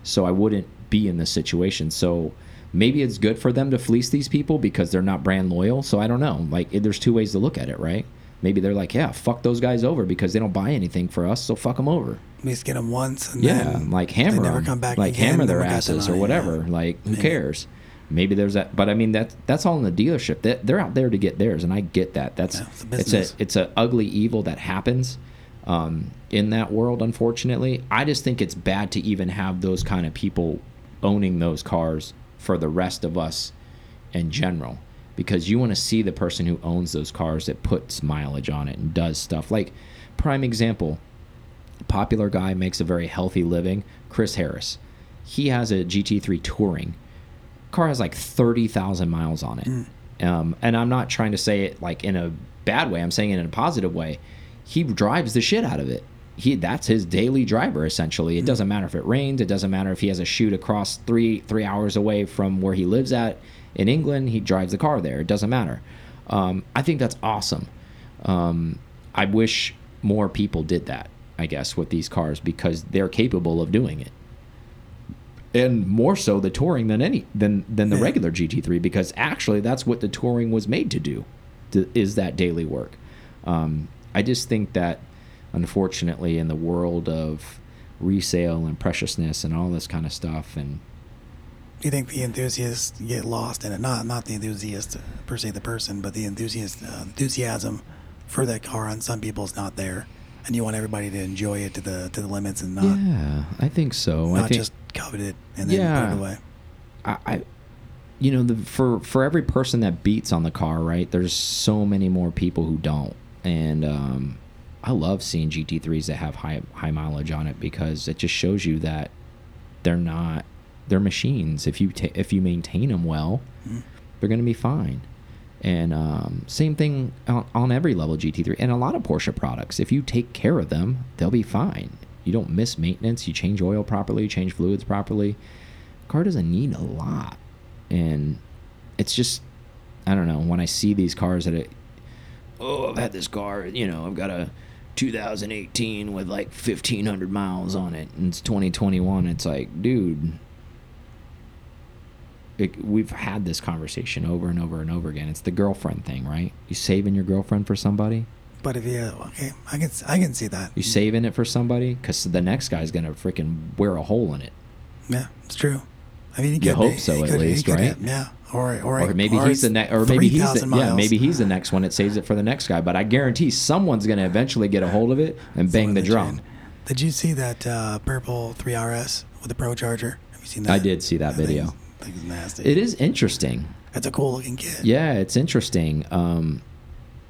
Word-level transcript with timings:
So 0.03 0.25
I 0.25 0.31
wouldn't 0.31 0.67
be 0.91 1.09
in 1.09 1.17
this 1.19 1.31
situation. 1.31 1.91
So 1.91 2.33
maybe 2.73 3.03
it's 3.03 3.19
good 3.19 3.39
for 3.39 3.53
them 3.53 3.71
to 3.73 3.79
fleece 3.79 4.09
these 4.09 4.29
people 4.29 4.59
because 4.59 4.91
they're 4.91 5.03
not 5.03 5.23
brand 5.25 5.51
loyal. 5.51 5.83
So 5.83 6.01
I 6.01 6.07
don't 6.07 6.21
know. 6.21 6.47
Like 6.51 6.71
there's 6.71 6.99
two 6.99 7.13
ways 7.13 7.33
to 7.33 7.39
look 7.39 7.59
at 7.59 7.69
it, 7.69 7.79
right? 7.81 8.07
Maybe 8.43 8.61
they're 8.61 8.75
like, 8.75 8.95
yeah, 8.95 9.13
fuck 9.13 9.43
those 9.43 9.61
guys 9.61 9.83
over 9.83 10.05
because 10.05 10.33
they 10.33 10.39
don't 10.39 10.53
buy 10.53 10.71
anything 10.73 11.09
for 11.09 11.27
us, 11.27 11.41
so 11.43 11.57
fuck 11.57 11.77
them 11.79 11.89
over. 11.89 12.19
at 12.39 12.45
least 12.45 12.65
get 12.67 12.75
them 12.75 12.91
once 12.91 13.33
and 13.35 13.43
Yeah, 13.43 13.63
then 13.65 13.91
like 13.91 14.09
they 14.09 14.23
hammer 14.23 14.43
never 14.43 14.59
'em. 14.59 14.65
come 14.67 14.79
back 14.79 14.99
like 14.99 15.15
again, 15.15 15.31
hammer 15.31 15.47
their 15.47 15.57
we 15.59 15.65
them 15.65 15.73
asses 15.73 16.09
or 16.09 16.17
whatever. 16.17 16.59
yeah. 16.67 16.71
Like 16.73 17.03
who 17.05 17.11
Maybe. 17.13 17.23
cares? 17.23 17.67
Maybe 18.11 18.35
there's 18.37 18.53
that, 18.55 18.77
but 18.77 18.89
I 18.91 18.95
mean 18.95 19.13
that 19.13 19.35
that's 19.47 19.67
all 19.67 19.79
in 19.79 19.83
the 19.85 19.91
dealership. 19.91 20.43
That 20.43 20.65
they're 20.67 20.79
out 20.79 20.95
there 20.95 21.11
to 21.11 21.19
get 21.19 21.39
theirs, 21.39 21.65
and 21.65 21.73
I 21.73 21.81
get 21.81 22.13
that. 22.15 22.37
That's 22.37 22.61
Yeah, 22.61 22.67
it's 22.93 23.13
it's 23.13 23.33
a 23.33 23.43
it's 23.43 23.57
a 23.57 23.71
ugly 23.77 24.07
evil 24.07 24.43
that 24.45 24.59
happens 24.59 25.19
um, 25.67 26.11
in 26.31 26.51
that 26.51 26.73
world. 26.73 27.03
Unfortunately, 27.03 27.83
I 27.91 28.05
just 28.05 28.25
think 28.25 28.41
it's 28.41 28.55
bad 28.55 28.91
to 28.93 29.01
even 29.01 29.31
have 29.31 29.61
those 29.61 29.83
kind 29.83 30.07
of 30.07 30.15
people 30.15 30.61
owning 31.03 31.39
those 31.39 31.63
cars 31.63 32.15
for 32.39 32.57
the 32.57 32.69
rest 32.69 33.05
of 33.05 33.19
us 33.19 33.53
in 34.13 34.31
general. 34.31 34.79
Because 35.17 35.49
you 35.49 35.59
want 35.59 35.73
to 35.73 35.77
see 35.77 36.03
the 36.03 36.13
person 36.13 36.45
who 36.47 36.61
owns 36.63 36.93
those 36.93 37.11
cars 37.11 37.47
that 37.47 37.63
puts 37.63 38.03
mileage 38.03 38.51
on 38.51 38.69
it 38.69 38.79
and 38.79 38.93
does 38.93 39.17
stuff. 39.19 39.51
Like 39.51 39.73
prime 40.17 40.45
example 40.45 40.99
popular 41.89 42.31
guy 42.31 42.55
makes 42.55 42.81
a 42.81 42.85
very 42.85 43.07
healthy 43.07 43.45
living 43.45 43.85
chris 44.09 44.35
harris. 44.37 44.79
He 45.25 45.49
has 45.49 45.71
a 45.71 45.85
gt3 45.85 46.43
touring. 46.43 46.95
Car 47.71 47.89
has 47.89 48.01
like 48.01 48.15
30000 48.15 49.11
miles 49.11 49.43
on 49.43 49.59
it. 49.59 49.67
Um, 50.25 50.57
and 50.63 50.75
i'm 50.75 50.89
not 50.89 51.11
trying 51.11 51.33
to 51.33 51.39
say 51.39 51.65
it 51.65 51.83
like 51.83 52.03
in 52.03 52.17
a 52.17 52.33
bad 52.65 52.91
way 52.91 53.03
i'm 53.03 53.11
saying 53.11 53.31
it 53.31 53.39
in 53.39 53.45
a 53.45 53.51
positive 53.51 53.95
way 53.95 54.19
he 54.67 54.83
drives 54.83 55.33
the 55.33 55.41
shit 55.41 55.65
out 55.65 55.81
of 55.81 55.89
it. 55.89 56.03
He 56.35 56.57
that's 56.57 56.89
his 56.89 57.07
daily 57.07 57.45
driver 57.47 57.87
essentially. 57.87 58.37
It 58.37 58.45
doesn't 58.45 58.69
matter 58.69 58.85
if 58.85 58.95
it 58.95 59.07
rains. 59.07 59.41
It 59.41 59.49
doesn't 59.49 59.71
matter 59.71 59.91
if 59.93 60.01
he 60.01 60.09
has 60.09 60.19
a 60.19 60.25
shoot 60.25 60.53
across 60.53 60.99
three 60.99 61.41
three 61.41 61.65
hours 61.65 61.97
away 61.97 62.27
from 62.27 62.61
where 62.61 62.75
he 62.75 62.85
lives 62.85 63.13
at 63.13 63.39
in 63.75 63.89
england. 63.89 64.31
He 64.31 64.41
drives 64.41 64.73
the 64.73 64.79
car 64.79 65.01
there. 65.01 65.21
It 65.21 65.29
doesn't 65.29 65.49
matter. 65.49 65.81
Um, 66.29 66.65
i 66.75 66.83
think 66.83 66.99
that's 66.99 67.17
awesome. 67.23 67.69
Um, 68.25 68.81
i 69.15 69.25
wish 69.25 69.75
more 70.03 70.29
people 70.29 70.63
did 70.63 70.87
that 70.87 71.09
i 71.39 71.47
guess 71.47 71.77
with 71.77 71.91
these 71.91 72.09
cars 72.09 72.39
because 72.39 72.85
they're 72.85 73.09
capable 73.09 73.63
of 73.63 73.73
doing 73.73 74.01
it. 74.01 74.13
And 75.55 75.87
more 75.87 76.17
so 76.17 76.39
the 76.39 76.51
touring 76.51 76.89
than 76.89 77.01
any 77.01 77.25
than 77.35 77.65
than 77.69 77.89
the 77.89 77.97
regular 77.97 78.31
GT3 78.31 78.83
because 78.83 79.15
actually 79.17 79.61
that's 79.61 79.87
what 79.87 80.01
the 80.01 80.09
touring 80.09 80.51
was 80.51 80.69
made 80.69 80.91
to 80.91 81.01
do, 81.01 81.25
to, 81.71 81.89
is 81.95 82.15
that 82.17 82.37
daily 82.37 82.67
work. 82.67 82.99
Um, 83.45 83.89
I 84.17 84.23
just 84.23 84.49
think 84.49 84.73
that 84.73 84.99
unfortunately 85.53 86.39
in 86.39 86.49
the 86.49 86.55
world 86.55 87.09
of 87.09 87.61
resale 88.01 88.67
and 88.67 88.79
preciousness 88.79 89.45
and 89.45 89.55
all 89.55 89.71
this 89.71 89.87
kind 89.87 90.05
of 90.07 90.13
stuff 90.13 90.57
and 90.57 90.81
Do 91.81 91.87
you 91.89 91.91
think 91.91 92.09
the 92.09 92.23
enthusiasts 92.23 92.99
get 93.01 93.25
lost 93.25 93.65
in 93.65 93.73
it? 93.73 93.81
Not 93.81 94.07
not 94.07 94.25
the 94.25 94.35
enthusiast 94.35 94.97
per 95.27 95.37
se, 95.37 95.51
the 95.53 95.61
person, 95.61 96.01
but 96.01 96.15
the 96.15 96.25
enthusiast 96.25 96.83
uh, 96.83 97.03
enthusiasm 97.03 97.83
for 98.27 98.45
that 98.47 98.63
car 98.63 98.89
on 98.89 99.01
some 99.01 99.21
people's 99.21 99.55
not 99.55 99.77
there, 99.77 100.07
and 100.47 100.57
you 100.57 100.65
want 100.65 100.75
everybody 100.77 101.11
to 101.11 101.23
enjoy 101.23 101.59
it 101.61 101.75
to 101.75 101.81
the 101.81 102.09
to 102.13 102.21
the 102.23 102.27
limits 102.27 102.63
and 102.63 102.75
not 102.75 102.99
yeah, 102.99 103.45
I 103.61 103.69
think 103.69 103.95
so. 103.95 104.35
I 104.35 104.41
not 104.41 104.49
think 104.49 104.59
just 104.61 104.73
covet 104.95 105.21
it 105.21 105.37
and 105.57 105.69
then 105.71 105.79
Yeah. 105.79 106.01
put 106.07 106.13
it 106.13 106.19
away. 106.19 106.39
I, 107.05 107.17
I 107.27 107.43
you 108.19 108.31
know, 108.33 108.43
the, 108.43 108.57
for 108.57 109.01
for 109.01 109.25
every 109.25 109.43
person 109.43 109.81
that 109.81 110.03
beats 110.03 110.33
on 110.33 110.43
the 110.43 110.51
car, 110.51 110.81
right? 110.83 111.11
There's 111.11 111.35
so 111.35 111.85
many 111.85 112.09
more 112.09 112.31
people 112.31 112.65
who 112.65 112.79
don't, 112.79 113.15
and 113.47 113.85
um, 113.85 114.39
I 114.83 114.91
love 114.93 115.23
seeing 115.23 115.51
GT3s 115.51 116.07
that 116.07 116.17
have 116.17 116.37
high 116.37 116.61
high 116.75 116.91
mileage 116.91 117.31
on 117.31 117.47
it 117.47 117.59
because 117.61 118.09
it 118.09 118.19
just 118.19 118.35
shows 118.35 118.65
you 118.67 118.79
that 118.81 119.11
they're 119.85 119.97
not 119.97 120.45
they're 120.89 121.01
machines. 121.01 121.67
If 121.67 121.81
you 121.81 121.91
ta 121.93 122.09
if 122.15 122.33
you 122.33 122.41
maintain 122.43 122.89
them 122.91 123.05
well, 123.05 123.41
Mm. 123.69 123.83
they're 124.21 124.29
going 124.29 124.39
to 124.41 124.45
be 124.45 124.53
fine. 124.53 125.01
And 125.63 125.93
um, 125.93 126.45
same 126.47 126.77
thing 126.77 127.13
on, 127.27 127.47
on 127.55 127.73
every 127.73 127.95
level 127.95 128.17
GT3 128.17 128.57
and 128.59 128.71
a 128.71 128.77
lot 128.77 128.95
of 128.95 129.03
Porsche 129.03 129.35
products. 129.35 129.81
If 129.81 129.91
you 129.91 130.03
take 130.03 130.33
care 130.33 130.59
of 130.61 130.69
them, 130.69 131.05
they'll 131.17 131.31
be 131.31 131.43
fine. 131.43 131.97
You 132.25 132.33
don't 132.33 132.51
miss 132.51 132.77
maintenance. 132.79 133.27
You 133.27 133.35
change 133.35 133.61
oil 133.63 133.83
properly, 133.83 134.25
you 134.25 134.29
change 134.29 134.53
fluids 134.53 134.85
properly. 134.85 135.35
Car 136.09 136.23
doesn't 136.25 136.49
need 136.51 136.75
a 136.75 136.81
lot, 136.81 137.37
and 137.91 138.39
it's 138.99 139.15
just 139.15 139.43
I 140.07 140.15
don't 140.15 140.29
know 140.29 140.39
when 140.39 140.61
I 140.61 140.67
see 140.67 140.95
these 140.95 141.15
cars 141.15 141.47
that 141.47 141.55
it, 141.55 141.71
oh 142.61 142.91
I've 142.91 142.99
had 142.99 143.13
this 143.13 143.29
car 143.29 143.67
you 143.67 143.87
know 143.87 144.07
I've 144.07 144.15
got 144.15 144.31
a 144.31 144.51
2018 144.97 146.13
with 146.15 146.29
like 146.29 146.49
1500 146.49 147.31
miles 147.31 147.75
on 147.75 147.95
it 147.95 148.09
and 148.17 148.29
it's 148.29 148.41
2021 148.41 149.27
it's 149.27 149.45
like 149.45 149.83
dude 149.83 150.39
it, 152.59 152.85
we've 152.85 153.11
had 153.11 153.45
this 153.45 153.61
conversation 153.61 154.25
over 154.25 154.49
and 154.49 154.61
over 154.61 154.81
and 154.81 154.91
over 154.91 155.09
again. 155.09 155.29
It's 155.29 155.41
the 155.41 155.51
girlfriend 155.51 156.05
thing 156.05 156.27
right? 156.27 156.53
You 156.69 156.75
saving 156.75 157.15
your 157.15 157.25
girlfriend 157.25 157.67
for 157.67 157.77
somebody? 157.77 158.27
But 158.63 158.77
if 158.77 158.85
you 158.85 159.01
okay, 159.27 159.53
I 159.71 159.79
can 159.79 159.91
I 160.09 160.19
can 160.19 160.35
see 160.35 160.49
that. 160.49 160.73
you 160.75 160.83
saving 160.83 161.25
it 161.25 161.35
for 161.35 161.45
somebody? 161.45 161.95
Because 161.95 162.25
the 162.25 162.41
next 162.41 162.69
guy's 162.69 162.91
gonna 162.91 163.13
freaking 163.13 163.77
wear 163.79 163.97
a 163.97 164.03
hole 164.03 164.35
in 164.35 164.41
it. 164.43 164.53
Yeah, 165.09 165.27
it's 165.45 165.55
true. 165.55 165.83
I 166.37 166.43
mean, 166.43 166.61
he 166.61 166.69
You 166.69 166.75
hope 166.75 166.99
so 166.99 167.23
at 167.25 167.31
could- 167.31 167.41
least, 167.41 167.67
right? 167.69 167.81
have- 167.81 168.03
yeah, 168.03 168.29
or 168.53 168.81
or, 168.83 169.01
or 169.01 169.15
maybe 169.15 169.37
or 169.39 169.47
he's 169.49 169.63
the 169.63 169.71
next, 169.71 169.93
or 169.93 170.05
maybe 170.05 170.29
he's 170.29 170.53
the, 170.53 170.69
yeah, 170.77 170.95
maybe 170.95 171.17
he's 171.19 171.39
the 171.39 171.47
next 171.47 171.73
one 171.73 171.83
that 171.83 171.93
saves 171.93 172.17
it 172.17 172.27
for 172.27 172.35
the 172.35 172.43
next 172.43 172.69
guy. 172.69 172.81
But 172.81 172.95
I 172.97 173.03
guarantee 173.05 173.51
someone's 173.51 174.07
gonna 174.07 174.27
eventually 174.27 174.69
get 174.69 174.83
a 174.83 174.89
hold 174.89 175.13
of 175.13 175.19
it 175.19 175.39
and 175.55 175.71
bang 175.73 175.89
Someone 175.89 175.95
the 175.95 176.03
drum. 176.03 176.37
chain. 176.39 176.47
Did 176.87 177.01
you 177.01 177.11
see 177.11 177.33
that 177.33 177.67
uh, 177.67 177.99
purple 178.01 178.55
3RS 178.59 179.25
with 179.41 179.49
the 179.49 179.55
Pro 179.55 179.75
Charger? 179.75 180.19
Have 180.33 180.41
you 180.43 180.47
seen 180.47 180.63
that? 180.65 180.73
I 180.73 180.79
did 180.79 181.03
see 181.03 181.17
that 181.17 181.35
thing's- 181.35 181.49
video. 181.49 181.75
The 181.99 182.05
Thing 182.05 182.15
is 182.15 182.25
nasty. 182.25 182.65
It 182.65 182.79
is 182.79 182.95
interesting. 182.95 183.67
It's 183.95 184.07
a 184.07 184.11
cool 184.11 184.35
looking 184.35 184.57
kit. 184.57 184.81
Yeah, 184.85 185.15
it's 185.15 185.37
interesting. 185.37 186.05
Um, 186.11 186.61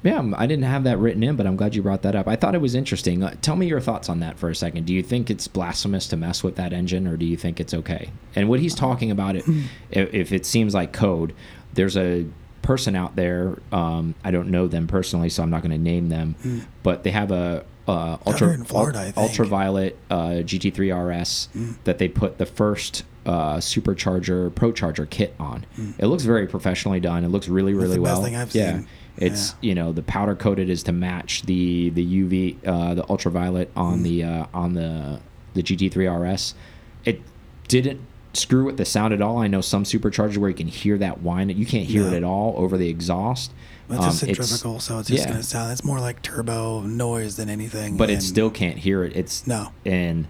yeah, 0.03 0.31
I 0.35 0.45
didn't 0.45 0.65
have 0.65 0.83
that 0.83 0.99
written 0.99 1.23
in, 1.23 1.35
but 1.35 1.47
I'm 1.47 1.55
glad 1.55 1.75
you 1.75 1.81
brought 1.81 2.03
that 2.03 2.15
up. 2.15 2.27
I 2.27 2.35
thought 2.35 2.55
it 2.55 2.61
was 2.61 2.75
interesting. 2.75 3.23
Uh, 3.23 3.35
tell 3.41 3.55
me 3.55 3.67
your 3.67 3.79
thoughts 3.79 4.09
on 4.09 4.19
that 4.19 4.37
for 4.37 4.49
a 4.49 4.55
second. 4.55 4.85
Do 4.85 4.93
you 4.93 5.01
think 5.01 5.29
it's 5.29 5.47
blasphemous 5.47 6.07
to 6.09 6.17
mess 6.17 6.43
with 6.43 6.55
that 6.57 6.71
engine, 6.71 7.07
or 7.07 7.17
do 7.17 7.25
you 7.25 7.35
think 7.35 7.59
it's 7.59 7.73
okay? 7.73 8.11
And 8.35 8.47
what 8.47 8.59
he's 8.59 8.75
talking 8.75 9.11
about, 9.11 9.35
it, 9.35 9.45
if, 9.91 10.31
it 10.31 10.45
seems 10.45 10.73
like 10.73 10.93
code, 10.93 11.33
there's 11.73 11.97
a 11.97 12.27
person 12.61 12.95
out 12.95 13.15
there. 13.15 13.57
Um, 13.71 14.13
I 14.23 14.31
don't 14.31 14.49
know 14.49 14.67
them 14.67 14.87
personally, 14.87 15.29
so 15.29 15.41
I'm 15.41 15.49
not 15.49 15.61
going 15.61 15.71
to 15.71 15.77
name 15.77 16.09
them, 16.09 16.35
but 16.83 17.03
they 17.03 17.11
have 17.11 17.31
a 17.31 17.65
uh, 17.87 18.17
ultra 18.25 18.57
Florida, 18.65 19.13
ultraviolet 19.15 19.97
uh, 20.09 20.43
GT3 20.43 21.21
RS 21.23 21.49
that 21.85 21.97
they 21.97 22.07
put 22.07 22.37
the 22.37 22.45
first 22.45 23.03
uh, 23.25 23.57
supercharger 23.57 24.53
pro 24.53 24.71
charger 24.71 25.05
kit 25.05 25.33
on. 25.39 25.65
It 25.97 26.07
looks 26.07 26.23
very 26.23 26.47
professionally 26.47 26.99
done. 26.99 27.23
It 27.23 27.29
looks 27.29 27.47
really 27.47 27.73
really 27.73 27.95
the 27.95 28.03
best 28.03 28.15
well. 28.15 28.23
thing 28.23 28.35
I've 28.35 28.53
yeah. 28.53 28.73
seen. 28.73 28.87
It's 29.17 29.55
you 29.61 29.73
know 29.75 29.91
the 29.91 30.03
powder 30.03 30.35
coated 30.35 30.69
is 30.69 30.83
to 30.83 30.91
match 30.91 31.43
the 31.43 31.89
the 31.89 32.05
UV 32.05 32.57
uh, 32.67 32.93
the 32.95 33.09
ultraviolet 33.09 33.71
on 33.75 34.03
the 34.03 34.23
uh, 34.23 34.45
on 34.53 34.73
the 34.73 35.19
the 35.53 35.63
GT3 35.63 36.33
RS. 36.33 36.53
It 37.05 37.21
didn't 37.67 38.01
screw 38.33 38.65
with 38.65 38.77
the 38.77 38.85
sound 38.85 39.13
at 39.13 39.21
all. 39.21 39.39
I 39.39 39.47
know 39.47 39.61
some 39.61 39.83
superchargers 39.83 40.37
where 40.37 40.49
you 40.49 40.55
can 40.55 40.67
hear 40.67 40.97
that 40.99 41.21
whine. 41.21 41.49
You 41.49 41.65
can't 41.65 41.85
hear 41.87 42.03
No. 42.03 42.07
it 42.09 42.13
at 42.17 42.23
all 42.23 42.53
over 42.57 42.77
the 42.77 42.89
exhaust. 42.89 43.51
It's 43.89 43.99
Um, 43.99 44.09
a 44.09 44.11
centrifugal, 44.11 44.79
so 44.79 44.99
it's 44.99 45.07
just 45.09 45.23
yeah. 45.23 45.29
going 45.29 45.37
to 45.41 45.47
sound. 45.47 45.71
It's 45.71 45.83
more 45.83 45.99
like 45.99 46.21
turbo 46.21 46.81
noise 46.81 47.37
than 47.37 47.49
anything. 47.49 47.97
but 47.97 48.09
it 48.11 48.21
still 48.21 48.49
can't 48.51 48.77
hear 48.77 49.03
it. 49.03 49.15
It's 49.15 49.47
No. 49.47 49.69
and 49.85 50.27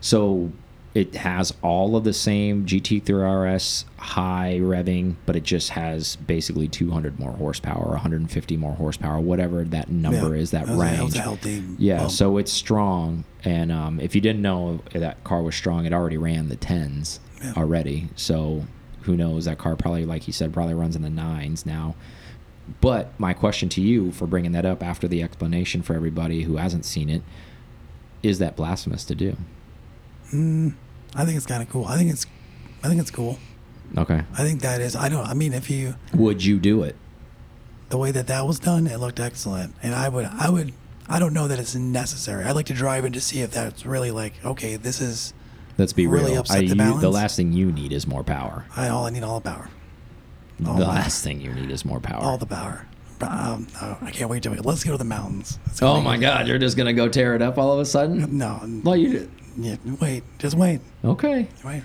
so 0.00 0.52
it 0.94 1.14
has 1.16 1.52
all 1.60 1.96
of 1.96 2.04
the 2.04 2.12
same 2.12 2.64
GT3 2.66 3.08
RS 3.56 3.84
high 3.96 4.58
revving, 4.60 5.16
but 5.26 5.34
it 5.34 5.42
just 5.42 5.70
has 5.70 6.14
basically 6.16 6.68
200 6.68 7.18
more 7.18 7.32
horsepower, 7.32 7.88
150 7.90 8.56
more 8.56 8.74
horsepower, 8.74 9.18
whatever 9.18 9.64
that 9.64 9.90
number 9.90 10.36
Yeah. 10.36 10.42
is, 10.42 10.50
that 10.52 10.66
That 10.66 10.76
was 10.76 10.82
a- 10.82 10.84
that 10.90 10.98
range. 11.00 11.14
healthy 11.16 11.62
yeah, 11.78 11.98
bump. 11.98 12.10
so 12.12 12.38
it's 12.38 12.52
strong, 12.52 13.24
and 13.44 13.72
um, 13.72 13.98
if 13.98 14.14
you 14.14 14.20
didn't 14.20 14.42
know 14.42 14.80
that 14.92 15.22
car 15.24 15.42
was 15.42 15.56
strong, 15.56 15.84
it 15.84 15.92
already 15.92 16.16
ran 16.16 16.48
the 16.48 16.56
tens 16.56 17.18
Yeah. 17.42 17.54
already. 17.56 18.08
So 18.14 18.64
who 19.02 19.16
knows? 19.16 19.46
That 19.46 19.58
car 19.58 19.74
probably, 19.74 20.06
like 20.06 20.26
you 20.28 20.32
said, 20.32 20.52
probably 20.52 20.74
runs 20.74 20.94
in 20.94 21.02
the 21.02 21.10
nines 21.10 21.66
now. 21.66 21.96
But 22.80 23.12
my 23.18 23.34
question 23.34 23.68
to 23.70 23.80
you 23.82 24.12
for 24.12 24.26
bringing 24.26 24.52
that 24.52 24.64
up 24.64 24.82
after 24.82 25.06
the 25.08 25.22
explanation 25.22 25.82
for 25.82 25.94
everybody 25.94 26.42
who 26.44 26.56
hasn't 26.56 26.84
seen 26.86 27.10
it 27.10 27.22
is 28.22 28.38
that 28.38 28.56
blasphemous 28.56 29.04
to 29.04 29.14
do? 29.14 29.36
Mm, 30.34 30.74
I 31.14 31.24
think 31.24 31.36
it's 31.36 31.46
kind 31.46 31.62
of 31.62 31.68
cool. 31.70 31.84
I 31.86 31.96
think 31.96 32.10
it's, 32.10 32.26
I 32.82 32.88
think 32.88 33.00
it's 33.00 33.10
cool. 33.10 33.38
Okay. 33.96 34.22
I 34.32 34.42
think 34.42 34.62
that 34.62 34.80
is. 34.80 34.96
I 34.96 35.08
don't. 35.08 35.26
I 35.26 35.34
mean, 35.34 35.52
if 35.52 35.70
you 35.70 35.94
Would 36.14 36.44
you 36.44 36.58
do 36.58 36.82
it? 36.82 36.96
the 37.90 37.98
way 37.98 38.10
that 38.10 38.26
that 38.26 38.44
was 38.46 38.58
done, 38.58 38.86
it 38.88 38.98
looked 38.98 39.20
excellent, 39.20 39.74
and 39.82 39.94
I 39.94 40.08
would. 40.08 40.24
I 40.26 40.50
would. 40.50 40.72
I 41.08 41.18
don't 41.18 41.32
know 41.34 41.46
that 41.46 41.58
it's 41.60 41.74
necessary. 41.74 42.44
I'd 42.44 42.56
like 42.56 42.66
to 42.66 42.74
drive 42.74 43.04
in 43.04 43.12
to 43.12 43.20
see 43.20 43.40
if 43.40 43.52
that's 43.52 43.86
really 43.86 44.10
like 44.10 44.32
okay. 44.44 44.76
This 44.76 45.00
is. 45.00 45.32
Let's 45.78 45.92
be 45.92 46.06
Really 46.06 46.32
real. 46.32 46.40
upset 46.40 46.58
I, 46.58 46.66
the 46.68 46.76
you, 46.76 47.00
the 47.00 47.10
last 47.10 47.34
thing 47.36 47.52
you 47.52 47.70
need 47.72 47.92
is 47.92 48.06
more 48.06 48.22
power. 48.24 48.64
I 48.76 48.88
all 48.88 49.06
I 49.06 49.10
need 49.10 49.22
all 49.22 49.38
the 49.40 49.50
power. 49.50 49.68
The 50.60 50.70
All 50.70 50.76
the- 50.76 50.86
last 50.86 51.22
thing 51.24 51.40
you 51.40 51.52
need 51.52 51.70
is 51.70 51.84
more 51.84 51.98
power. 52.00 52.22
All 52.22 52.38
the 52.38 52.46
power. 52.46 52.86
Um, 53.20 53.66
oh, 53.80 53.98
I 54.02 54.10
can't 54.10 54.28
wait 54.30 54.42
to. 54.44 54.50
Let's 54.62 54.82
go 54.84 54.92
to 54.92 54.98
the 54.98 55.04
mountains. 55.04 55.58
Oh 55.82 56.00
my 56.00 56.16
God! 56.16 56.46
You're 56.48 56.58
just 56.58 56.76
gonna 56.76 56.92
go 56.92 57.08
tear 57.08 57.34
it 57.34 57.42
up 57.42 57.58
all 57.58 57.72
of 57.72 57.78
a 57.80 57.84
sudden? 57.84 58.36
No. 58.36 58.60
Well, 58.84 58.96
you 58.96 59.30
Yeah, 59.56 59.76
wait. 60.00 60.24
Just 60.38 60.56
wait. 60.56 60.80
okay? 61.04 61.48
Wait. 61.64 61.82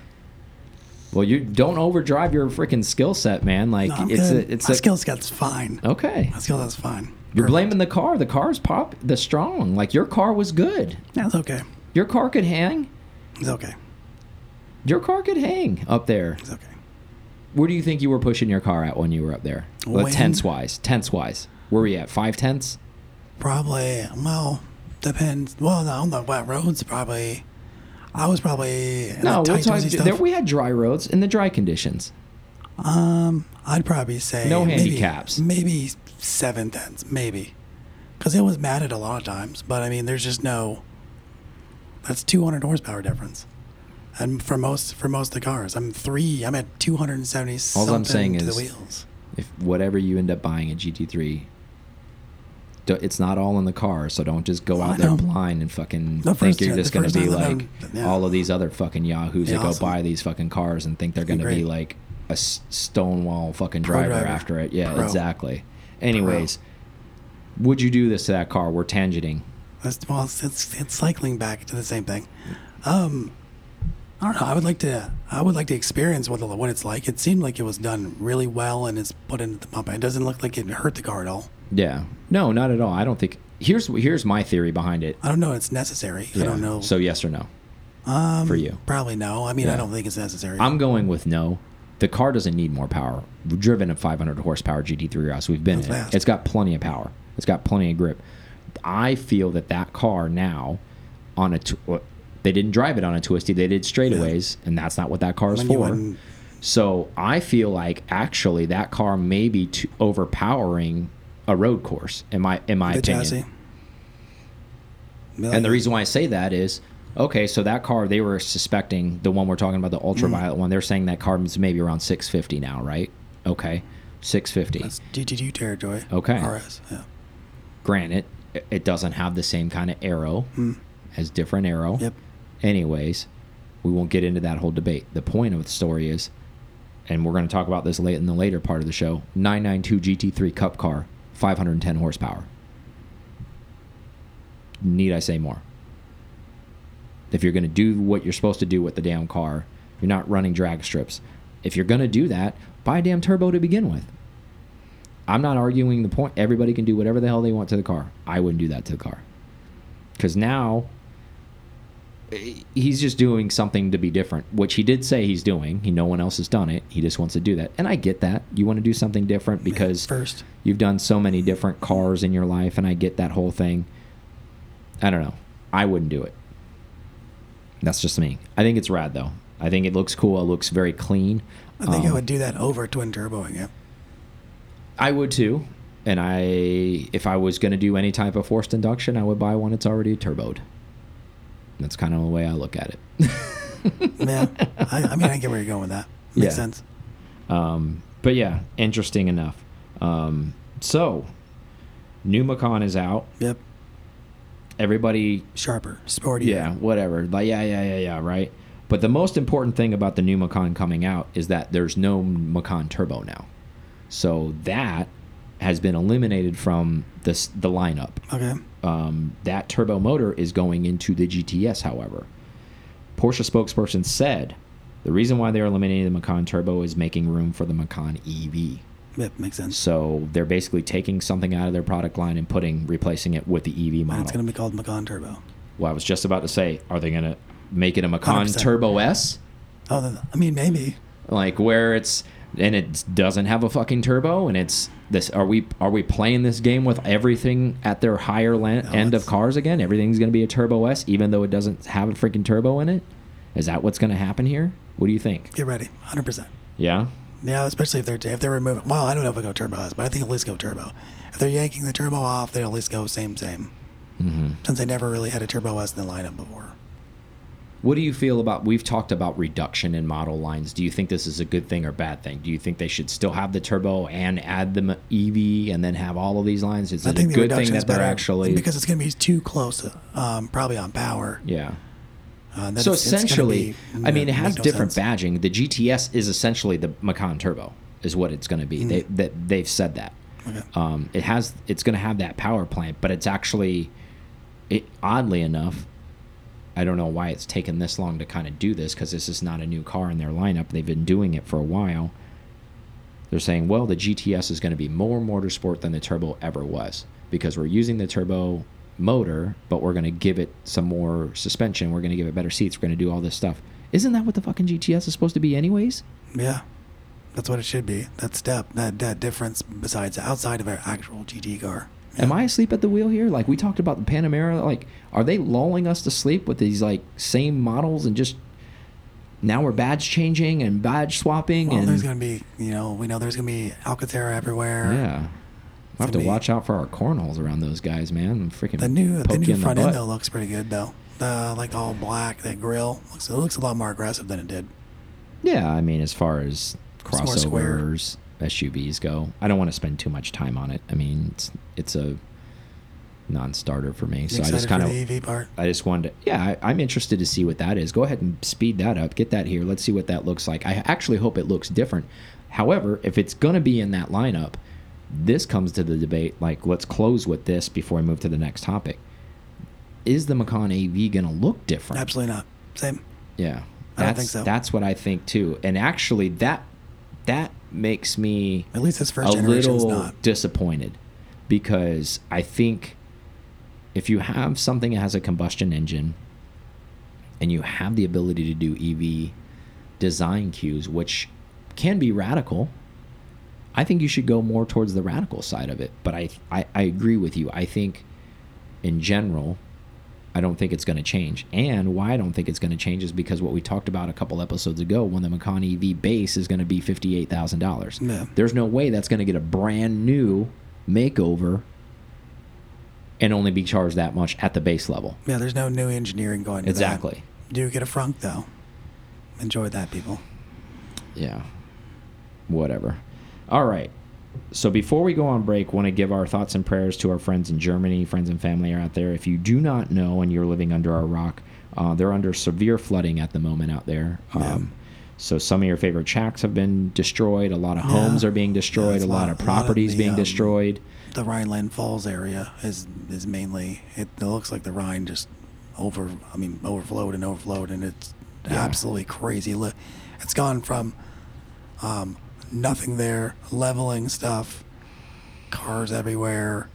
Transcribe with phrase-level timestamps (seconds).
[1.12, 3.72] Well, you don't overdrive your freaking skill set, man.
[3.72, 4.50] Like No, it's good.
[4.50, 5.80] a, it's My a, skill set's fine.
[5.84, 6.30] okay.
[6.32, 7.06] My skill set's fine.
[7.34, 7.50] You're Perfect.
[7.50, 8.18] blaming the car.
[8.18, 8.96] The car's pop.
[9.04, 9.76] The strong.
[9.76, 10.98] Like your car was good.
[11.16, 11.62] It's okay.
[11.94, 12.90] Your car could hang.
[13.40, 13.74] It's okay.
[14.86, 16.38] Your car could hang up there.
[16.40, 16.66] It's okay.
[17.54, 19.66] Where do you think you were pushing your car at when you were up there?
[19.88, 20.78] Well, tenths wise.
[20.80, 21.48] Tense wise.
[21.70, 22.10] Where were you at?
[22.10, 22.78] Five tenths?
[23.40, 24.06] Probably.
[24.16, 24.62] Well,
[25.02, 25.56] depends.
[25.60, 27.44] Well, no, on the wet roads, probably.
[28.14, 29.14] I was probably.
[29.22, 29.90] No, we're talking.
[29.90, 32.12] There, we had dry roads in the dry conditions.
[32.84, 35.40] Um, I'd probably say No maybe- handicaps.
[35.40, 37.54] Maybe seven tenths, maybe,
[38.18, 39.62] because it was matted a lot of times.
[39.62, 40.82] But I mean, there's just no.
[42.08, 43.46] That's 200 horsepower difference,
[44.18, 46.44] and for most for most of the cars, I'm three.
[46.44, 49.06] I'm at 270 All something I'm saying to is- the wheels.
[49.38, 51.42] If whatever you end up buying a GT3, do-
[52.96, 54.10] it's not all in the car.
[54.10, 57.10] So don't just go Well, out there blind and fucking The think you're just going
[57.10, 58.08] to be like yeah.
[58.08, 61.16] all of these other fucking yahoos Yeah, that go buy these fucking cars and think
[61.16, 61.96] they're going to be like
[62.30, 64.26] a stonewall fucking driver, driver.
[64.28, 64.72] after it.
[64.74, 65.04] Yeah, Pro.
[65.04, 65.64] exactly.
[66.02, 66.60] Anyways,
[67.60, 68.70] would you do this to that car?
[68.72, 69.42] We're tangenting.
[69.84, 72.28] That's, well, it's, it's it's cycling back to the same thing.
[72.86, 73.32] Um,
[74.22, 74.48] I don't know.
[74.48, 75.12] I would like to.
[75.32, 77.08] I would like to experience what what it's like.
[77.08, 79.90] It seemed like it was done really well, and it's put into the pump.
[79.90, 81.50] It doesn't look like it hurt the car at all.
[81.72, 82.04] Yeah.
[82.30, 82.94] No, not at all.
[82.94, 83.38] I don't think.
[83.60, 85.18] Here's here's my theory behind it.
[85.22, 85.52] I don't know.
[85.54, 86.30] It's necessary.
[86.36, 86.82] I don't know.
[86.82, 87.48] So yes or no?
[88.06, 88.78] um, for you.
[88.86, 89.46] probably no.
[89.46, 89.74] I mean, Yeah.
[89.74, 90.58] I don't think it's necessary.
[90.60, 91.60] I'm going with no.
[92.00, 93.24] The car doesn't need more power.
[93.48, 95.50] We've driven a 500 horsepower GT3 RS.
[95.50, 96.14] We've been in it.
[96.14, 97.12] It's got plenty of power.
[97.36, 98.22] It's got plenty of grip.
[98.84, 100.80] I feel that that car now,
[101.36, 101.60] on a,
[101.92, 102.00] uh,
[102.44, 103.52] they didn't drive it on a twisty.
[103.52, 106.16] They did straightaways, and that's not what that car is for.
[106.62, 111.10] So I feel like actually that car may be too overpowering
[111.50, 112.24] a road course.
[112.32, 113.46] In my in my the opinion.
[115.42, 116.82] And the reason why I say that is,
[117.18, 120.60] okay, so that car they were suspecting the one we're talking about, the ultraviolet Mm.
[120.60, 120.70] one.
[120.70, 123.10] They're saying that car is maybe around 650 now, right?
[123.46, 123.84] Okay,
[124.22, 124.80] 650.
[124.80, 126.04] that's GT2 territory.
[126.12, 126.38] Okay.
[126.40, 126.82] RS.
[126.92, 127.02] Yeah.
[127.84, 128.26] Granted,
[128.70, 130.46] it- doesn't have the same kind of aero,
[131.14, 131.94] has different aero.
[131.96, 132.02] Mm.
[132.02, 132.14] Yep.
[132.62, 133.28] Anyways,
[133.82, 135.06] we won't get into that whole debate.
[135.14, 136.30] The point of the story is,
[137.08, 139.22] and we're going to talk about this late in the later part of the show.
[139.36, 141.06] 992 GT3 Cup car,
[141.40, 142.44] 510 horsepower.
[144.82, 145.62] Need I say more?
[147.32, 149.66] If you're going to do what you're supposed to do with the damn car,
[150.02, 151.22] you're not running drag strips.
[151.64, 154.06] If you're going to do that, buy a damn turbo to begin with.
[155.28, 156.34] I'm not arguing the point.
[156.36, 158.12] Everybody can do whatever the hell they want to the car.
[158.26, 159.20] I wouldn't do that to the car.
[160.14, 160.86] Because now
[162.32, 165.82] he's just doing something to be different, which he did say he's doing.
[165.84, 166.84] He no one else has done it.
[166.90, 168.44] He just wants to do that, and I get that.
[168.54, 170.44] You want to do something different because First.
[170.64, 173.86] you've done so many different cars in your life, and I get that whole thing.
[175.02, 175.36] I don't know.
[175.72, 176.34] I wouldn't do it.
[177.82, 178.38] That's just me.
[178.58, 179.32] I think it's rad though.
[179.60, 180.40] I think it looks cool.
[180.40, 181.42] It looks very clean.
[181.80, 183.70] I think I Um, would do that over twin turboing it.
[184.98, 185.66] I would too.
[186.06, 189.38] And I, if I was going to do any type of forced induction, I would
[189.40, 190.58] buy one that's already turboed.
[191.80, 193.00] That's kind of the way I look at it.
[194.20, 196.06] Yeah, I, I mean, I get where you're going with that.
[196.36, 196.50] Makes Yeah.
[196.50, 196.84] sense.
[197.48, 199.56] Um, but yeah, interesting enough.
[200.02, 201.26] Um, so,
[202.26, 203.26] new Macan is out.
[203.40, 203.58] Yep.
[204.78, 206.46] Everybody, Sharper, sporty.
[206.48, 207.26] yeah, whatever.
[207.26, 208.52] Like, yeah, yeah, yeah, yeah, right.
[208.90, 212.22] But the most important thing about the new Macan coming out is that there's no
[212.22, 213.46] Macan Turbo now.
[214.10, 215.08] So that
[215.62, 218.12] has been eliminated from this the lineup.
[218.34, 218.54] Okay.
[218.84, 222.26] Um, that turbo motor is going into the GTS, however.
[223.18, 224.56] Porsche spokesperson said
[225.04, 228.80] the reason why they're eliminating the Macan Turbo is making room for the Macan EV.
[229.18, 229.40] Yep.
[229.40, 229.76] Makes sense.
[229.78, 233.64] So they're basically taking something out of their product line and putting replacing it with
[233.66, 234.22] the EV And model.
[234.24, 235.42] it's going to be called Macan Turbo.
[235.78, 237.36] well, I was just about to say, are they going to
[237.72, 238.58] make it a Macan 100%.
[238.60, 239.40] Turbo S?
[239.90, 240.96] Oh, I mean, maybe.
[241.28, 242.24] Like where it's
[242.58, 246.44] and it doesn't have a fucking turbo and it's this are we are we playing
[246.44, 250.34] this game with everything at their higher No, end of cars again everything's going to
[250.34, 253.04] be a turbo s even though it doesn't have a freaking turbo in it
[253.56, 255.90] is that what's going to happen here what do you think Get ready.
[256.08, 256.48] 100%.
[256.78, 257.08] yeah
[257.44, 258.88] Yeah, especially if they're if they're removing.
[258.88, 260.56] Well, I don't know if they go turbo, s but I think at least go
[260.58, 260.92] turbo.
[261.32, 263.72] If they're yanking the turbo off, they at least go same same.
[264.22, 264.50] mm-hmm.
[264.66, 266.74] Since they never really had a turbo S in the lineup before.
[267.82, 271.10] What do you feel about we've talked about reduction in model lines do you think
[271.10, 273.54] this is a good thing or bad thing do you think they should still have
[273.54, 277.12] the turbo and add the ev and then have all of these lines is I
[277.12, 280.48] it a good thing that they're actually because it's going to be too close, um,
[280.50, 281.42] probably on power.
[281.46, 281.72] yeah
[282.56, 285.22] Uh, so it's- it's essentially, be- I mean, it has no different sense.
[285.22, 285.40] badging.
[285.42, 288.84] The GTS is essentially the Macan Turbo, is what it's going to be.
[288.84, 290.12] They that they've said that.
[290.46, 290.58] Mm.
[290.58, 290.68] Okay.
[290.74, 293.92] Um, it has, it's going to have that power plant, but it's actually,
[294.70, 295.86] it oddly enough,
[296.76, 299.28] I don't know why it's taken this long to kind of do this because this
[299.28, 300.70] is not a new car in their lineup.
[300.70, 302.12] They've been doing it for a while.
[303.30, 306.64] They're saying, well, the GTS is going to be more motorsport than the turbo ever
[306.64, 308.66] was because we're using the turbo
[308.98, 311.92] motor, but we're going to give it some more suspension.
[311.92, 312.78] We're going to give it better seats.
[312.78, 313.62] We're going to do all this stuff.
[313.92, 316.04] Isn't that what the fucking GTS is supposed to be, anyways?
[316.36, 316.62] Yeah,
[317.36, 318.08] that's what it should be.
[318.18, 321.90] That step, that that difference, besides outside of an actual GT car.
[322.20, 323.30] Am I asleep at the wheel here?
[323.30, 324.64] Like we talked about the Panamera.
[324.64, 328.36] Like, are they lulling us to sleep with these like same models and just
[329.42, 332.92] now we're badge changing and badge swapping Well, and there's going to be, you know,
[332.94, 334.92] we know there's going to be Alcantara everywhere.
[334.94, 335.28] yeah.
[335.98, 338.32] I have to be- watch out for our cornholes around those guys, man.
[338.32, 339.88] I'm freaking The new the new front butt.
[339.88, 340.94] end though looks pretty good though.
[341.18, 344.48] The like all black, that grill looks it looks a lot more aggressive than it
[344.48, 344.68] did.
[345.44, 350.10] Yeah, I mean, as far as crossovers, SUVs go, I don't want to spend too
[350.10, 350.82] much time on it.
[350.90, 352.18] I mean, it's it's a
[353.28, 355.48] non-starter for me, so I just kind of EV part.
[355.58, 357.92] I just wanted to, yeah, I, I'm interested to see what that is.
[357.92, 359.16] Go ahead and speed that up.
[359.16, 359.64] Get that here.
[359.64, 360.66] Let's see what that looks like.
[360.66, 362.06] I actually hope it looks different.
[362.50, 364.56] However, if it's going to be in that lineup,
[365.12, 366.36] this comes to the debate.
[366.40, 368.98] Like, let's close with this before I move to the next topic.
[370.06, 372.02] Is the Macan EV going to look different?
[372.02, 372.46] Absolutely not.
[372.76, 373.04] Same.
[373.38, 374.44] Yeah, I don't that's think so.
[374.44, 375.60] that's what I think too.
[375.64, 376.64] And actually, that
[377.30, 380.22] that makes me At least this first a little not.
[380.24, 380.98] disappointed
[381.48, 382.96] because I think
[383.94, 386.16] if you have something that has a combustion engine
[387.40, 389.32] and you have the ability to do EV
[390.00, 391.30] design cues, which
[391.76, 392.70] can be radical,
[393.76, 395.92] I think you should go more towards the radical side of it.
[396.04, 397.50] But I, I, I agree with you.
[397.54, 398.04] I think
[398.82, 399.58] in general,
[400.36, 401.46] I don't think it's going to change.
[401.52, 404.10] And why I don't think it's going to change is because what we talked about
[404.10, 408.08] a couple episodes ago when the Macan EV base is going to be $58,000.
[408.08, 408.26] Yeah.
[408.36, 410.48] There's no way that's going to get a brand new
[410.88, 411.64] makeover
[413.20, 415.18] and only be charged that much at the base level.
[415.26, 417.24] Yeah, there's no new engineering going Exactly.
[417.48, 417.54] that.
[417.54, 418.46] Do get a frunk though.
[419.40, 420.20] Enjoy that, people.
[421.16, 421.42] Yeah.
[422.48, 422.98] Whatever.
[423.50, 423.90] All right.
[424.52, 427.20] So before we go on break, want to give our thoughts and prayers to our
[427.20, 429.12] friends in Germany, friends and family are out there.
[429.14, 431.42] If you do not know and you're living under a rock,
[431.78, 434.20] uh, they're under severe flooding at the moment out there.
[434.36, 434.54] Yeah.
[434.56, 434.72] Um,
[435.18, 437.52] so some of your favorite shacks have been destroyed.
[437.52, 437.92] A lot of Yeah.
[437.92, 438.96] homes are being Yeah, destroyed.
[438.98, 440.80] it's a lot, of the, properties being um, destroyed.
[441.14, 443.82] The Rhineland-Pfalz area is is mainly.
[443.96, 445.28] It, it looks like the Rhine just
[445.78, 446.10] over.
[446.34, 448.14] I mean, overflowed and overflowed, and it's
[448.50, 448.64] Yeah.
[448.64, 449.54] absolutely crazy.
[449.56, 449.74] Look,
[450.22, 450.94] it's gone from
[451.82, 452.16] um,
[452.52, 454.64] nothing there, leveling stuff,
[455.52, 456.70] cars everywhere,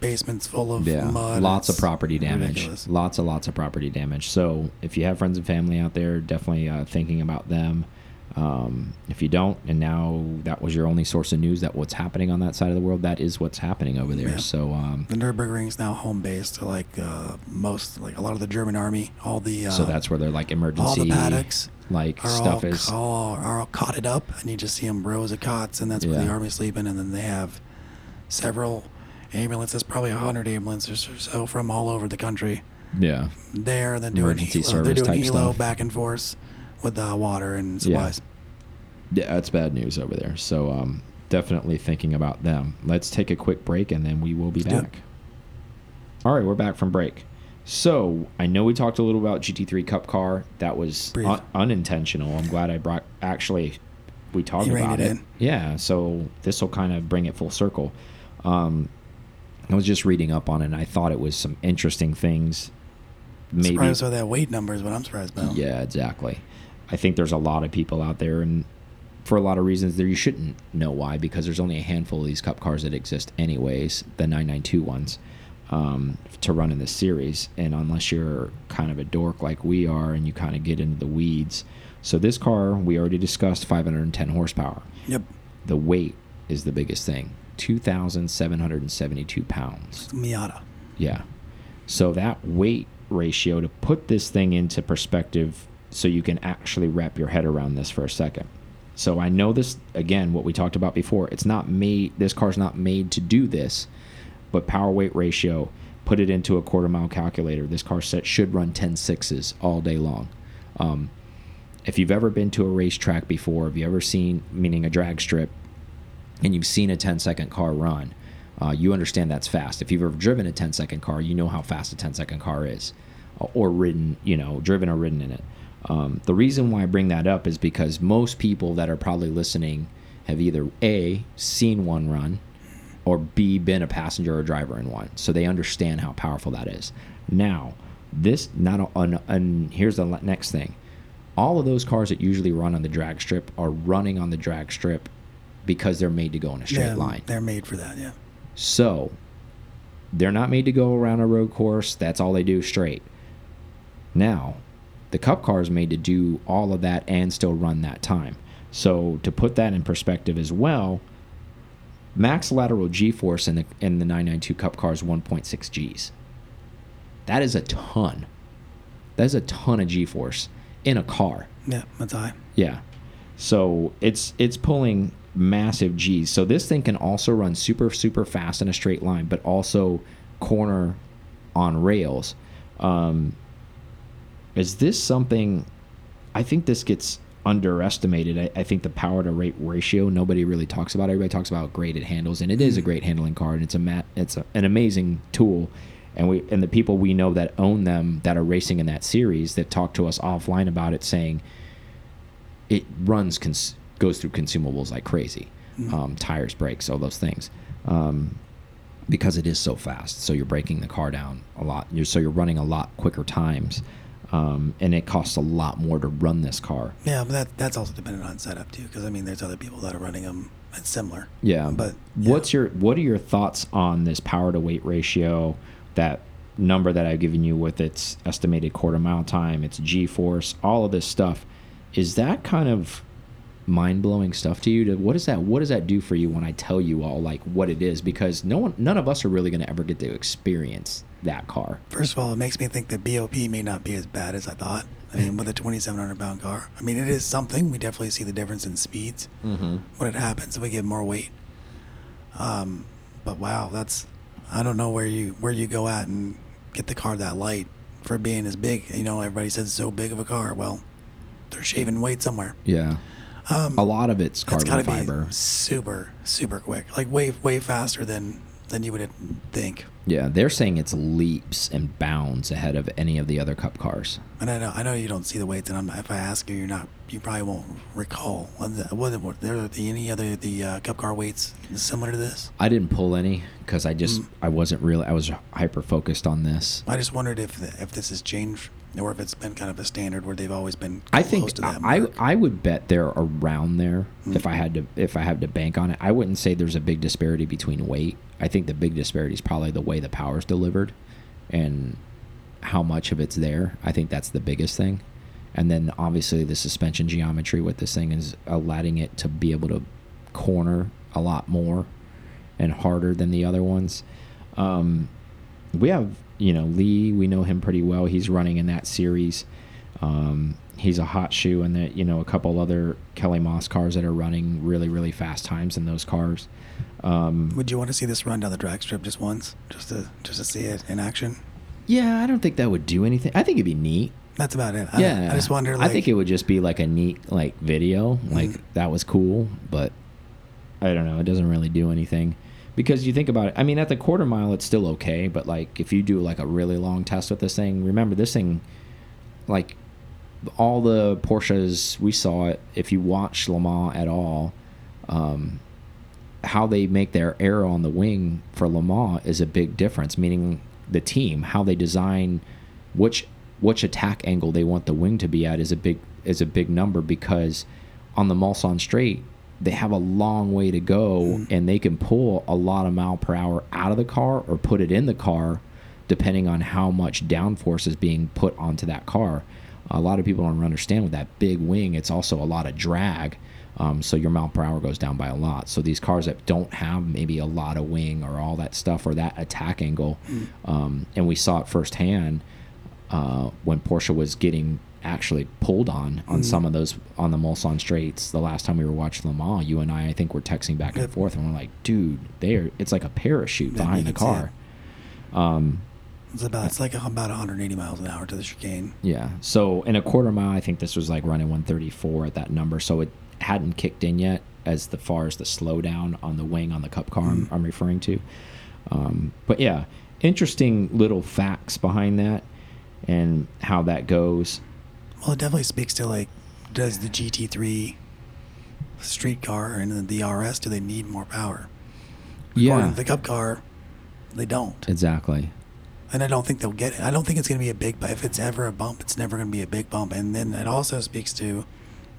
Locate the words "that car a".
378.86-380.00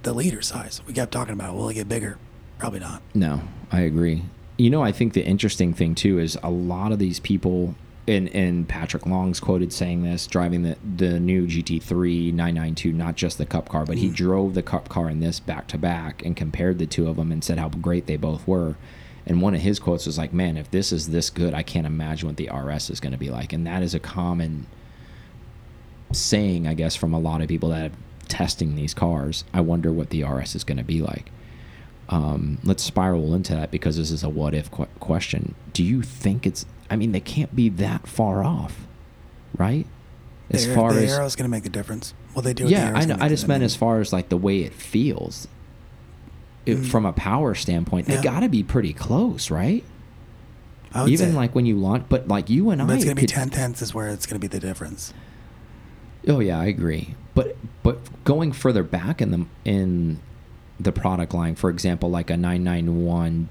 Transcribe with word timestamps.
the 0.03 0.13
liter 0.13 0.41
size. 0.41 0.81
We 0.88 0.93
kept 0.93 1.12
talking 1.12 1.33
about. 1.33 1.55
Will 1.55 1.69
it 1.69 1.73
get 1.75 1.89
bigger? 1.89 2.17
Probably 2.57 2.79
not. 2.79 3.01
No, 3.13 3.41
I 3.71 3.81
agree. 3.81 4.23
You 4.57 4.69
know, 4.69 4.81
I 4.83 4.91
think 4.91 5.13
the 5.13 5.25
interesting 5.25 5.73
thing 5.73 5.95
too 5.95 6.19
is 6.19 6.38
a 6.43 6.49
lot 6.49 6.91
of 6.91 6.99
these 6.99 7.19
people, 7.19 7.75
and 8.09 8.27
and 8.35 8.67
Patrick 8.67 9.05
Long's 9.05 9.39
quoted 9.39 9.71
saying 9.71 10.03
this, 10.03 10.27
driving 10.27 10.63
the 10.63 10.77
the 10.97 11.19
new 11.19 11.47
GT3 11.47 12.33
992, 12.33 12.91
not 12.91 13.15
just 13.15 13.37
the 13.37 13.45
Cup 13.45 13.69
car, 13.69 13.85
but 13.85 13.97
he 13.97 14.09
drove 14.09 14.53
the 14.53 14.63
Cup 14.63 14.89
car 14.89 15.07
and 15.07 15.21
this 15.21 15.39
back 15.39 15.67
to 15.67 15.77
back 15.77 16.23
and 16.25 16.35
compared 16.35 16.79
the 16.79 16.85
two 16.85 17.07
of 17.07 17.15
them 17.15 17.31
and 17.31 17.43
said 17.43 17.57
how 17.57 17.69
great 17.69 18.05
they 18.05 18.17
both 18.17 18.47
were. 18.47 18.75
And 19.25 19.41
one 19.41 19.53
of 19.53 19.61
his 19.61 19.79
quotes 19.79 20.05
was 20.05 20.17
like, 20.17 20.33
"Man, 20.33 20.57
if 20.57 20.71
this 20.71 20.91
is 20.91 21.09
this 21.09 21.29
good, 21.29 21.53
I 21.53 21.63
can't 21.63 21.87
imagine 21.87 22.27
what 22.27 22.37
the 22.37 22.49
RS 22.49 22.89
is 22.89 22.99
going 22.99 23.11
to 23.11 23.17
be 23.17 23.29
like." 23.29 23.53
And 23.53 23.65
that 23.67 23.83
is 23.83 23.93
a 23.93 23.99
common 23.99 24.65
saying, 26.11 26.67
I 26.67 26.73
guess, 26.73 26.95
from 26.95 27.13
a 27.13 27.19
lot 27.19 27.41
of 27.41 27.47
people 27.47 27.69
that 27.69 27.91
are 27.91 27.95
testing 28.27 28.75
these 28.75 28.93
cars. 28.93 29.43
I 29.53 29.61
wonder 29.61 29.91
what 29.91 30.09
the 30.09 30.23
RS 30.23 30.55
is 30.55 30.63
going 30.63 30.77
to 30.77 30.83
be 30.83 31.01
like 31.01 31.31
um, 32.09 32.57
let's 32.63 32.83
spiral 32.83 33.33
into 33.35 33.55
that 33.55 33.71
because 33.71 33.97
this 33.97 34.11
is 34.11 34.23
a 34.23 34.29
what 34.29 34.53
if 34.53 34.69
qu 34.71 34.87
question. 34.99 35.55
Do 35.73 35.83
you 35.83 36.01
think 36.01 36.45
it's? 36.45 36.65
I 36.89 36.95
mean, 36.95 37.12
they 37.12 37.19
can't 37.19 37.56
be 37.56 37.69
that 37.69 38.08
far 38.08 38.43
off, 38.43 38.88
right? 39.58 39.86
As 40.52 40.65
the, 40.67 40.73
far 40.75 40.93
the 40.93 41.04
as 41.04 41.12
aero's 41.13 41.36
going 41.36 41.43
to 41.45 41.49
make 41.52 41.63
the 41.63 41.69
difference. 41.69 42.13
What 42.34 42.43
they 42.43 42.54
do. 42.54 42.63
the 42.65 42.71
yeah, 42.71 42.93
I 42.95 43.06
know. 43.06 43.17
I 43.19 43.30
just 43.30 43.47
meant 43.47 43.63
as 43.63 43.75
far 43.75 43.99
as 43.99 44.12
like 44.12 44.30
the 44.30 44.38
way 44.38 44.62
it 44.62 44.73
feels. 44.73 45.47
It, 46.65 46.78
Mm. 46.78 46.86
From 46.88 47.06
a 47.06 47.13
power 47.13 47.56
standpoint, 47.56 48.08
they 48.08 48.15
Yeah. 48.15 48.21
got 48.23 48.39
to 48.41 48.49
be 48.49 48.63
pretty 48.63 48.93
close, 48.93 49.49
right? 49.49 49.84
Even 50.95 51.17
say. 51.17 51.32
like 51.34 51.56
when 51.56 51.65
you 51.65 51.75
launch, 51.78 52.06
but 52.10 52.28
like 52.28 52.49
you 52.49 52.69
and 52.71 52.80
But 52.86 52.93
I, 52.93 52.95
it's 52.95 53.06
going 53.06 53.15
to 53.15 53.21
be 53.21 53.28
10 53.28 53.49
tenths 53.52 53.82
is 53.82 53.93
where 53.93 54.10
it's 54.10 54.25
going 54.25 54.39
to 54.39 54.47
be 54.47 54.47
the 54.47 54.60
difference. 54.60 55.13
Oh 56.28 56.39
yeah, 56.39 56.60
I 56.60 56.65
agree. 56.65 57.15
But 57.34 57.56
but 57.84 57.99
going 58.23 58.52
further 58.52 58.84
back 58.84 59.21
in 59.21 59.32
the 59.32 59.45
in 59.65 60.19
the 60.80 60.91
product 60.91 61.34
line, 61.34 61.56
for 61.56 61.69
example, 61.69 62.10
like 62.10 62.30
a 62.30 62.36
991.1 62.36 63.49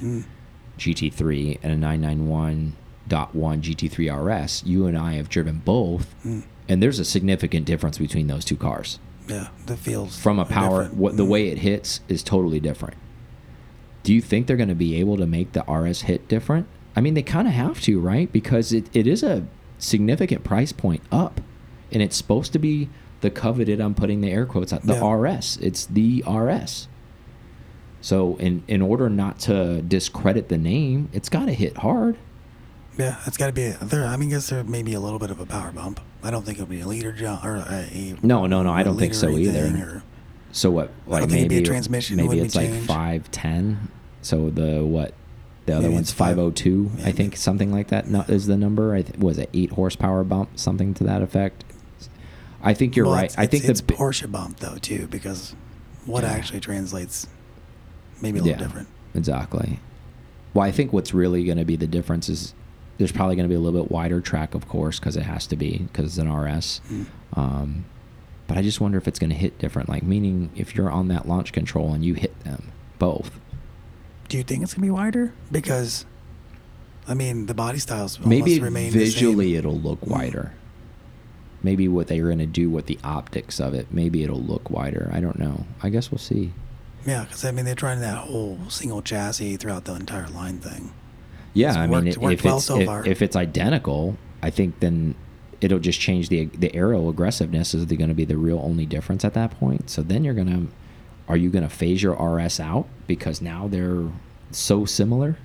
Mm. 0.00 0.24
GT3 0.78 1.58
and 1.62 1.72
a 1.72 1.86
991.1 1.86 2.72
GT3 3.62 4.08
RS, 4.10 4.62
you 4.66 4.86
and 4.86 4.96
I 4.96 5.14
have 5.14 5.28
driven 5.28 5.62
both, 5.64 6.14
Mm. 6.24 6.42
and 6.68 6.82
there's 6.82 6.98
a 6.98 7.04
significant 7.04 7.66
difference 7.66 7.98
between 7.98 8.26
those 8.26 8.44
two 8.44 8.56
cars. 8.56 8.98
Yeah, 9.28 9.48
the 9.66 9.76
feels 9.76 10.16
From 10.18 10.38
a 10.38 10.44
power, 10.44 10.82
different. 10.82 10.98
what 11.00 11.16
the 11.16 11.24
Mm. 11.24 11.28
way 11.28 11.48
it 11.48 11.58
hits 11.58 12.00
is 12.08 12.22
totally 12.22 12.60
different. 12.60 12.94
Do 14.04 14.14
you 14.14 14.20
think 14.20 14.46
they're 14.46 14.56
going 14.56 14.68
to 14.68 14.74
be 14.74 14.94
able 14.96 15.16
to 15.16 15.26
make 15.26 15.52
the 15.52 15.64
RS 15.68 16.02
hit 16.02 16.28
different? 16.28 16.66
I 16.94 17.00
mean, 17.00 17.14
they 17.14 17.22
kind 17.22 17.48
of 17.48 17.54
have 17.54 17.80
to, 17.82 17.98
right? 17.98 18.32
Because 18.32 18.72
it, 18.72 18.86
it 18.92 19.06
is 19.06 19.22
a 19.22 19.44
significant 19.78 20.44
price 20.44 20.72
point 20.72 21.02
up, 21.10 21.40
and 21.92 22.02
it's 22.02 22.16
supposed 22.16 22.52
to 22.52 22.58
be 22.58 22.88
the 23.20 23.30
coveted. 23.30 23.80
I'm 23.80 23.94
putting 23.94 24.20
the 24.20 24.30
air 24.30 24.46
quotes 24.46 24.72
out. 24.72 24.82
The 24.82 24.94
Yeah. 24.94 25.00
RS. 25.04 25.58
It's 25.60 25.86
the 25.86 26.22
RS. 26.26 26.86
So 28.06 28.36
in 28.36 28.62
in 28.68 28.82
order 28.82 29.10
not 29.10 29.40
to 29.40 29.82
discredit 29.82 30.48
the 30.48 30.56
name, 30.56 31.08
it's 31.12 31.28
got 31.28 31.46
to 31.46 31.52
hit 31.52 31.78
hard. 31.78 32.16
Yeah, 32.96 33.16
it's 33.26 33.36
got 33.36 33.48
to 33.48 33.52
be. 33.52 33.64
A, 33.64 33.78
there, 33.82 34.04
I 34.04 34.16
mean, 34.16 34.28
I 34.28 34.36
guess 34.36 34.48
there 34.48 34.62
may 34.62 34.84
be 34.84 34.94
a 34.94 35.00
little 35.00 35.18
bit 35.18 35.32
of 35.32 35.40
a 35.40 35.44
power 35.44 35.72
bump. 35.72 35.98
I 36.22 36.30
don't 36.30 36.44
think 36.46 36.58
it'll 36.58 36.68
be 36.68 36.82
a 36.82 36.86
liter 36.86 37.10
jump 37.10 37.44
or 37.44 37.56
a. 37.56 38.14
No, 38.22 38.46
no, 38.46 38.62
no. 38.62 38.70
I 38.72 38.84
don't 38.84 38.96
think 38.96 39.12
so 39.12 39.30
either. 39.30 40.04
So 40.52 40.70
what? 40.70 40.92
Like 41.08 41.22
think 41.22 41.32
it'd 41.32 41.48
be 41.48 41.54
maybe 41.56 41.64
a 41.64 41.66
transmission, 41.66 42.16
Maybe 42.18 42.38
it's 42.38 42.54
like 42.54 42.72
five 42.84 43.28
ten. 43.32 43.88
So 44.22 44.50
the 44.50 44.84
what? 44.84 45.12
The 45.64 45.72
other 45.72 45.82
Maybe 45.82 45.94
one's 45.94 46.12
five- 46.12 46.38
oh 46.38 46.52
two. 46.52 46.92
I 47.02 47.10
think 47.10 47.36
something 47.36 47.72
like 47.72 47.88
that 47.88 48.06
no, 48.06 48.20
is 48.28 48.46
the 48.46 48.56
number. 48.56 48.94
I 48.94 49.02
th 49.02 49.18
was 49.18 49.36
it 49.36 49.50
eight 49.52 49.72
horsepower 49.72 50.22
bump, 50.22 50.50
something 50.60 50.94
to 50.94 51.02
that 51.02 51.22
effect. 51.22 51.64
I 52.62 52.72
think 52.72 52.94
you're 52.94 53.06
Well, 53.06 53.16
right. 53.16 53.24
It's, 53.24 53.36
I 53.36 53.46
think 53.46 53.64
it's, 53.64 53.80
the 53.80 53.92
it's 53.94 54.00
Porsche 54.00 54.30
bump 54.30 54.60
though 54.60 54.76
too, 54.76 55.08
because 55.08 55.56
what 56.04 56.22
Yeah. 56.22 56.30
actually 56.30 56.60
translates 56.60 57.26
maybe 58.20 58.38
a 58.38 58.42
little 58.42 58.58
Yeah. 58.58 58.64
different. 58.66 58.88
Exactly. 59.14 59.78
Well, 60.54 60.64
I 60.66 60.70
think 60.70 60.92
what's 60.92 61.12
really 61.14 61.44
going 61.44 61.58
to 61.58 61.64
be 61.64 61.76
the 61.76 61.86
difference 61.86 62.28
is 62.28 62.54
there's 62.98 63.12
probably 63.12 63.36
going 63.36 63.44
to 63.44 63.48
be 63.48 63.54
a 63.54 63.60
little 63.60 63.82
bit 63.82 63.90
wider 63.90 64.20
track, 64.20 64.54
of 64.54 64.68
course, 64.68 64.98
because 64.98 65.16
it 65.16 65.22
has 65.24 65.46
to 65.48 65.56
be 65.56 65.78
because 65.92 66.06
it's 66.06 66.18
an 66.18 66.32
RS. 66.32 66.80
Mm. 66.90 67.06
Um, 67.34 67.84
but 68.46 68.56
I 68.56 68.62
just 68.62 68.80
wonder 68.80 68.96
if 68.96 69.06
it's 69.08 69.18
going 69.18 69.30
to 69.30 69.36
hit 69.36 69.58
different. 69.58 69.88
Like, 69.88 70.02
meaning 70.02 70.50
if 70.56 70.74
you're 70.76 70.90
on 70.90 71.08
that 71.08 71.26
launch 71.28 71.52
control 71.52 71.92
and 71.92 72.04
you 72.04 72.14
hit 72.14 72.38
them 72.44 72.72
both, 72.98 73.38
Do 74.28 74.36
you 74.36 74.42
think 74.42 74.62
it's 74.64 74.74
gonna 74.74 74.86
be 74.86 74.90
wider? 74.90 75.32
Because, 75.52 76.04
I 77.06 77.14
mean, 77.14 77.46
the 77.46 77.54
body 77.54 77.78
styles 77.78 78.18
maybe 78.18 78.52
almost 78.54 78.60
remain 78.62 78.92
the 78.92 78.98
visually 78.98 79.54
it'll 79.56 79.78
look 79.78 80.00
Mm. 80.00 80.08
wider. 80.08 80.52
Maybe 81.62 81.86
what 81.88 82.06
they're 82.08 82.24
going 82.26 82.38
to 82.38 82.46
do 82.46 82.68
with 82.70 82.86
the 82.86 82.98
optics 83.04 83.60
of 83.60 83.74
it, 83.74 83.88
maybe 83.90 84.22
it'll 84.24 84.40
look 84.42 84.70
wider. 84.70 85.10
I 85.12 85.20
don't 85.20 85.38
know. 85.38 85.66
I 85.82 85.90
guess 85.90 86.10
we'll 86.10 86.18
see. 86.18 86.52
Yeah, 87.06 87.24
because 87.24 87.44
I 87.44 87.50
mean 87.52 87.64
they're 87.64 87.74
trying 87.74 88.00
that 88.00 88.16
whole 88.18 88.58
single 88.68 89.00
chassis 89.02 89.56
throughout 89.56 89.84
the 89.84 89.94
entire 89.94 90.28
line 90.28 90.58
thing. 90.58 90.92
Yeah, 91.54 91.68
It's 91.68 91.76
I 91.76 91.86
worked- 91.86 92.04
mean, 92.04 92.14
i- 92.14 92.20
worked 92.20 92.32
if 92.34 92.44
well 92.44 92.56
it's 92.56 92.66
so 92.66 92.80
if, 92.80 93.06
if 93.06 93.22
it's 93.22 93.36
identical, 93.36 94.16
I 94.42 94.50
think 94.50 94.80
then 94.80 95.14
it'll 95.60 95.78
just 95.78 96.00
change 96.00 96.28
the 96.28 96.46
the 96.46 96.74
aero 96.74 97.08
aggressiveness 97.08 97.72
is 97.74 97.84
going 97.86 98.08
to 98.08 98.14
be 98.14 98.24
the 98.24 98.36
real 98.36 98.60
only 98.62 98.84
difference 98.86 99.24
at 99.24 99.34
that 99.34 99.52
point. 99.52 99.88
So 99.88 100.02
then 100.02 100.24
you're 100.24 100.34
going 100.34 100.48
to 100.50 100.68
are 101.28 101.36
you 101.36 101.48
going 101.50 101.64
to 101.64 101.70
phase 101.70 102.02
your 102.02 102.14
RS 102.14 102.60
out 102.60 102.86
because 103.06 103.40
now 103.40 103.66
they're 103.68 104.04
so 104.50 104.84
similar? 104.84 105.36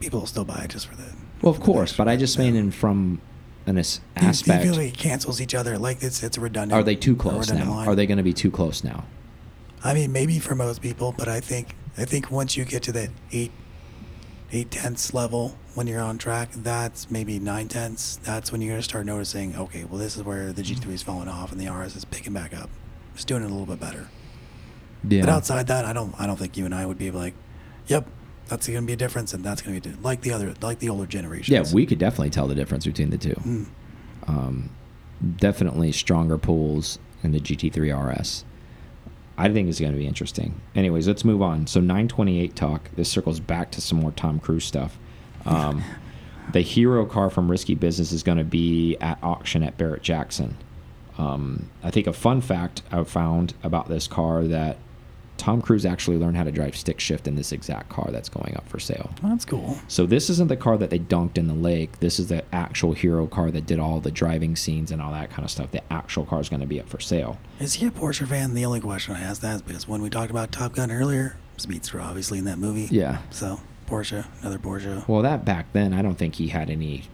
People 0.00 0.20
will 0.20 0.26
still 0.26 0.44
buy 0.44 0.62
it 0.64 0.70
just 0.70 0.86
for 0.86 0.94
that. 0.96 1.10
Well, 1.42 1.52
of 1.52 1.60
course, 1.60 1.92
but 1.96 2.08
I 2.08 2.16
just 2.16 2.38
mean 2.38 2.54
in 2.56 2.70
from 2.70 3.20
an 3.66 3.76
as- 3.78 4.00
Do 4.16 4.26
you- 4.26 4.32
Do 4.32 4.52
you 4.52 4.60
feel 4.62 4.74
like 4.76 4.88
it 4.94 4.98
cancels 4.98 5.40
each 5.40 5.54
other? 5.54 5.76
Like 5.78 6.02
it's 6.02 6.22
it's 6.22 6.38
redundant. 6.38 6.78
Are 6.80 6.84
they 6.84 6.94
too 6.96 7.16
close 7.16 7.50
now? 7.52 7.68
line? 7.70 7.88
Are 7.88 7.94
they 7.94 8.06
going 8.06 8.16
to 8.18 8.22
be 8.24 8.32
too 8.32 8.50
close 8.50 8.84
now? 8.84 9.04
I 9.84 9.94
mean, 9.94 10.12
maybe 10.12 10.38
for 10.38 10.54
most 10.54 10.82
people, 10.82 11.14
but 11.16 11.28
I 11.28 11.40
think 11.40 11.76
I 11.96 12.04
think 12.04 12.30
once 12.30 12.56
you 12.56 12.64
get 12.64 12.82
to 12.84 12.92
that 12.92 13.10
eight 13.32 13.52
eight 14.52 14.70
tenths 14.70 15.12
level 15.12 15.56
when 15.74 15.86
you're 15.86 16.00
on 16.00 16.18
track, 16.18 16.50
that's 16.52 17.10
maybe 17.10 17.38
nine 17.38 17.68
tenths. 17.68 18.16
That's 18.16 18.50
when 18.50 18.60
you're 18.60 18.72
gonna 18.72 18.82
start 18.82 19.06
noticing. 19.06 19.56
Okay, 19.56 19.84
well, 19.84 19.98
this 19.98 20.16
is 20.16 20.22
where 20.22 20.52
the 20.52 20.62
GT3 20.62 20.92
is 20.92 21.02
falling 21.02 21.28
off 21.28 21.52
and 21.52 21.60
the 21.60 21.70
RS 21.70 21.96
is 21.96 22.04
picking 22.04 22.32
back 22.32 22.54
up. 22.54 22.70
It's 23.14 23.24
doing 23.24 23.42
it 23.42 23.46
a 23.46 23.48
little 23.48 23.66
bit 23.66 23.80
better. 23.80 24.08
Yeah. 25.08 25.20
But 25.20 25.30
outside 25.30 25.66
that, 25.68 25.84
I 25.84 25.92
don't 25.92 26.14
I 26.18 26.26
don't 26.26 26.38
think 26.38 26.56
you 26.56 26.64
and 26.64 26.74
I 26.74 26.86
would 26.86 26.98
be 26.98 27.10
like, 27.10 27.34
yep, 27.86 28.06
that's 28.46 28.66
gonna 28.66 28.82
be 28.82 28.94
a 28.94 28.96
difference, 28.96 29.34
and 29.34 29.44
that's 29.44 29.62
gonna 29.62 29.80
be 29.80 29.90
like 30.02 30.22
the 30.22 30.32
other 30.32 30.54
like 30.60 30.78
the 30.78 30.88
older 30.88 31.06
generations. 31.06 31.48
yeah, 31.48 31.74
we 31.74 31.86
could 31.86 31.98
definitely 31.98 32.30
tell 32.30 32.48
the 32.48 32.54
difference 32.54 32.84
between 32.86 33.10
the 33.10 33.18
two. 33.18 33.34
Mm. 33.34 33.66
Um, 34.26 34.70
definitely 35.36 35.92
stronger 35.92 36.38
pulls 36.38 36.98
in 37.22 37.32
the 37.32 37.40
GT3 37.40 37.92
RS. 37.92 38.44
I 39.38 39.48
think 39.50 39.68
it's 39.68 39.78
going 39.78 39.92
to 39.92 39.98
be 39.98 40.06
interesting. 40.06 40.60
Anyways, 40.74 41.06
let's 41.06 41.24
move 41.24 41.42
on. 41.42 41.68
So 41.68 41.78
928 41.80 42.56
talk. 42.56 42.90
This 42.96 43.08
circles 43.08 43.38
back 43.38 43.70
to 43.70 43.80
some 43.80 44.00
more 44.00 44.10
Tom 44.10 44.40
Cruise 44.40 44.64
stuff. 44.64 44.98
Um, 45.46 45.84
the 46.52 46.60
hero 46.60 47.06
car 47.06 47.30
from 47.30 47.48
Risky 47.48 47.76
Business 47.76 48.10
is 48.10 48.24
going 48.24 48.38
to 48.38 48.44
be 48.44 48.96
at 49.00 49.22
auction 49.22 49.62
at 49.62 49.78
Barrett 49.78 50.02
Jackson. 50.02 50.56
Um, 51.18 51.70
I 51.84 51.90
think 51.92 52.08
a 52.08 52.12
fun 52.12 52.40
fact 52.40 52.82
I 52.90 53.02
found 53.04 53.54
about 53.62 53.88
this 53.88 54.08
car 54.08 54.42
that 54.44 54.76
Tom 55.38 55.62
Cruise 55.62 55.86
actually 55.86 56.18
learned 56.18 56.36
how 56.36 56.44
to 56.44 56.52
drive 56.52 56.76
stick 56.76 57.00
shift 57.00 57.26
in 57.26 57.36
this 57.36 57.52
exact 57.52 57.88
car 57.88 58.10
that's 58.10 58.28
going 58.28 58.54
up 58.56 58.68
for 58.68 58.78
sale. 58.78 59.10
That's 59.22 59.44
cool. 59.44 59.78
So 59.88 60.04
this 60.04 60.28
isn't 60.28 60.48
the 60.48 60.56
car 60.56 60.76
that 60.76 60.90
they 60.90 60.98
dunked 60.98 61.38
in 61.38 61.46
the 61.46 61.54
lake. 61.54 62.00
This 62.00 62.18
is 62.18 62.28
the 62.28 62.44
actual 62.52 62.92
hero 62.92 63.26
car 63.26 63.50
that 63.50 63.64
did 63.64 63.78
all 63.78 64.00
the 64.00 64.10
driving 64.10 64.56
scenes 64.56 64.90
and 64.90 65.00
all 65.00 65.12
that 65.12 65.30
kind 65.30 65.44
of 65.44 65.50
stuff. 65.50 65.70
The 65.70 65.82
actual 65.92 66.26
car 66.26 66.40
is 66.40 66.48
going 66.48 66.60
to 66.60 66.66
be 66.66 66.80
up 66.80 66.88
for 66.88 67.00
sale. 67.00 67.38
Is 67.60 67.74
he 67.74 67.86
a 67.86 67.90
Porsche 67.90 68.26
fan? 68.26 68.54
The 68.54 68.64
only 68.64 68.80
question 68.80 69.14
I 69.14 69.20
asked 69.20 69.42
that 69.42 69.56
is 69.56 69.62
because 69.62 69.88
when 69.88 70.02
we 70.02 70.10
talked 70.10 70.30
about 70.30 70.52
Top 70.52 70.74
Gun 70.74 70.90
earlier, 70.90 71.36
Speedster 71.56 72.00
obviously 72.00 72.38
in 72.38 72.44
that 72.44 72.58
movie. 72.58 72.88
Yeah. 72.90 73.18
So 73.30 73.60
Porsche, 73.86 74.26
another 74.40 74.58
Porsche. 74.58 75.06
Well, 75.08 75.22
that 75.22 75.44
back 75.44 75.72
then, 75.72 75.94
I 75.94 76.02
don't 76.02 76.16
think 76.16 76.34
he 76.34 76.48
had 76.48 76.68
any 76.68 77.04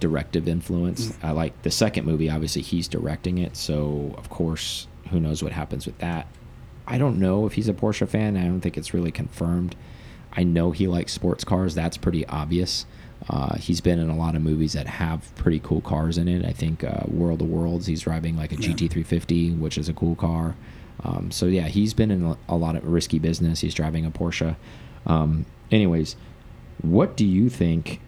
directive 0.00 0.48
influence. 0.48 1.06
Mm. 1.06 1.24
I 1.24 1.30
like 1.32 1.62
the 1.62 1.70
second 1.70 2.06
movie. 2.06 2.30
Obviously, 2.30 2.62
he's 2.62 2.88
directing 2.88 3.38
it, 3.38 3.56
so 3.56 4.14
of 4.16 4.30
course, 4.30 4.86
who 5.10 5.20
knows 5.20 5.42
what 5.42 5.52
happens 5.52 5.86
with 5.86 5.98
that. 5.98 6.26
I 6.90 6.98
don't 6.98 7.18
know 7.18 7.46
if 7.46 7.52
he's 7.52 7.68
a 7.68 7.74
Porsche 7.74 8.08
fan. 8.08 8.36
I 8.36 8.44
don't 8.44 8.60
think 8.60 8.76
it's 8.78 8.94
really 8.94 9.10
confirmed. 9.12 9.76
I 10.32 10.42
know 10.42 10.70
he 10.72 10.86
likes 10.86 11.12
sports 11.12 11.44
cars. 11.44 11.74
That's 11.74 11.96
pretty 11.96 12.26
obvious. 12.26 12.86
Uh, 13.28 13.56
he's 13.56 13.80
been 13.80 13.98
in 13.98 14.08
a 14.08 14.16
lot 14.16 14.34
of 14.34 14.42
movies 14.42 14.72
that 14.72 14.86
have 14.86 15.34
pretty 15.36 15.60
cool 15.60 15.80
cars 15.82 16.16
in 16.18 16.28
it. 16.28 16.44
I 16.46 16.52
think 16.52 16.82
uh, 16.84 17.02
World 17.06 17.42
of 17.42 17.48
Worlds, 17.48 17.86
he's 17.86 18.00
driving 18.02 18.36
like 18.36 18.52
a 18.52 18.56
Yeah. 18.56 18.68
GT350, 18.70 19.58
which 19.58 19.76
is 19.76 19.88
a 19.88 19.92
cool 19.92 20.14
car. 20.14 20.54
Um, 21.04 21.30
so 21.30 21.46
yeah, 21.46 21.68
he's 21.68 21.92
been 21.94 22.10
in 22.10 22.24
a- 22.24 22.36
a 22.48 22.56
lot 22.56 22.74
of 22.76 22.84
risky 22.84 23.18
business. 23.18 23.60
He's 23.60 23.74
driving 23.74 24.06
a 24.06 24.10
Porsche. 24.10 24.56
Um, 25.06 25.44
anyways, 25.70 26.16
what 26.80 27.16
do 27.16 27.26
you 27.26 27.48
think 27.50 28.00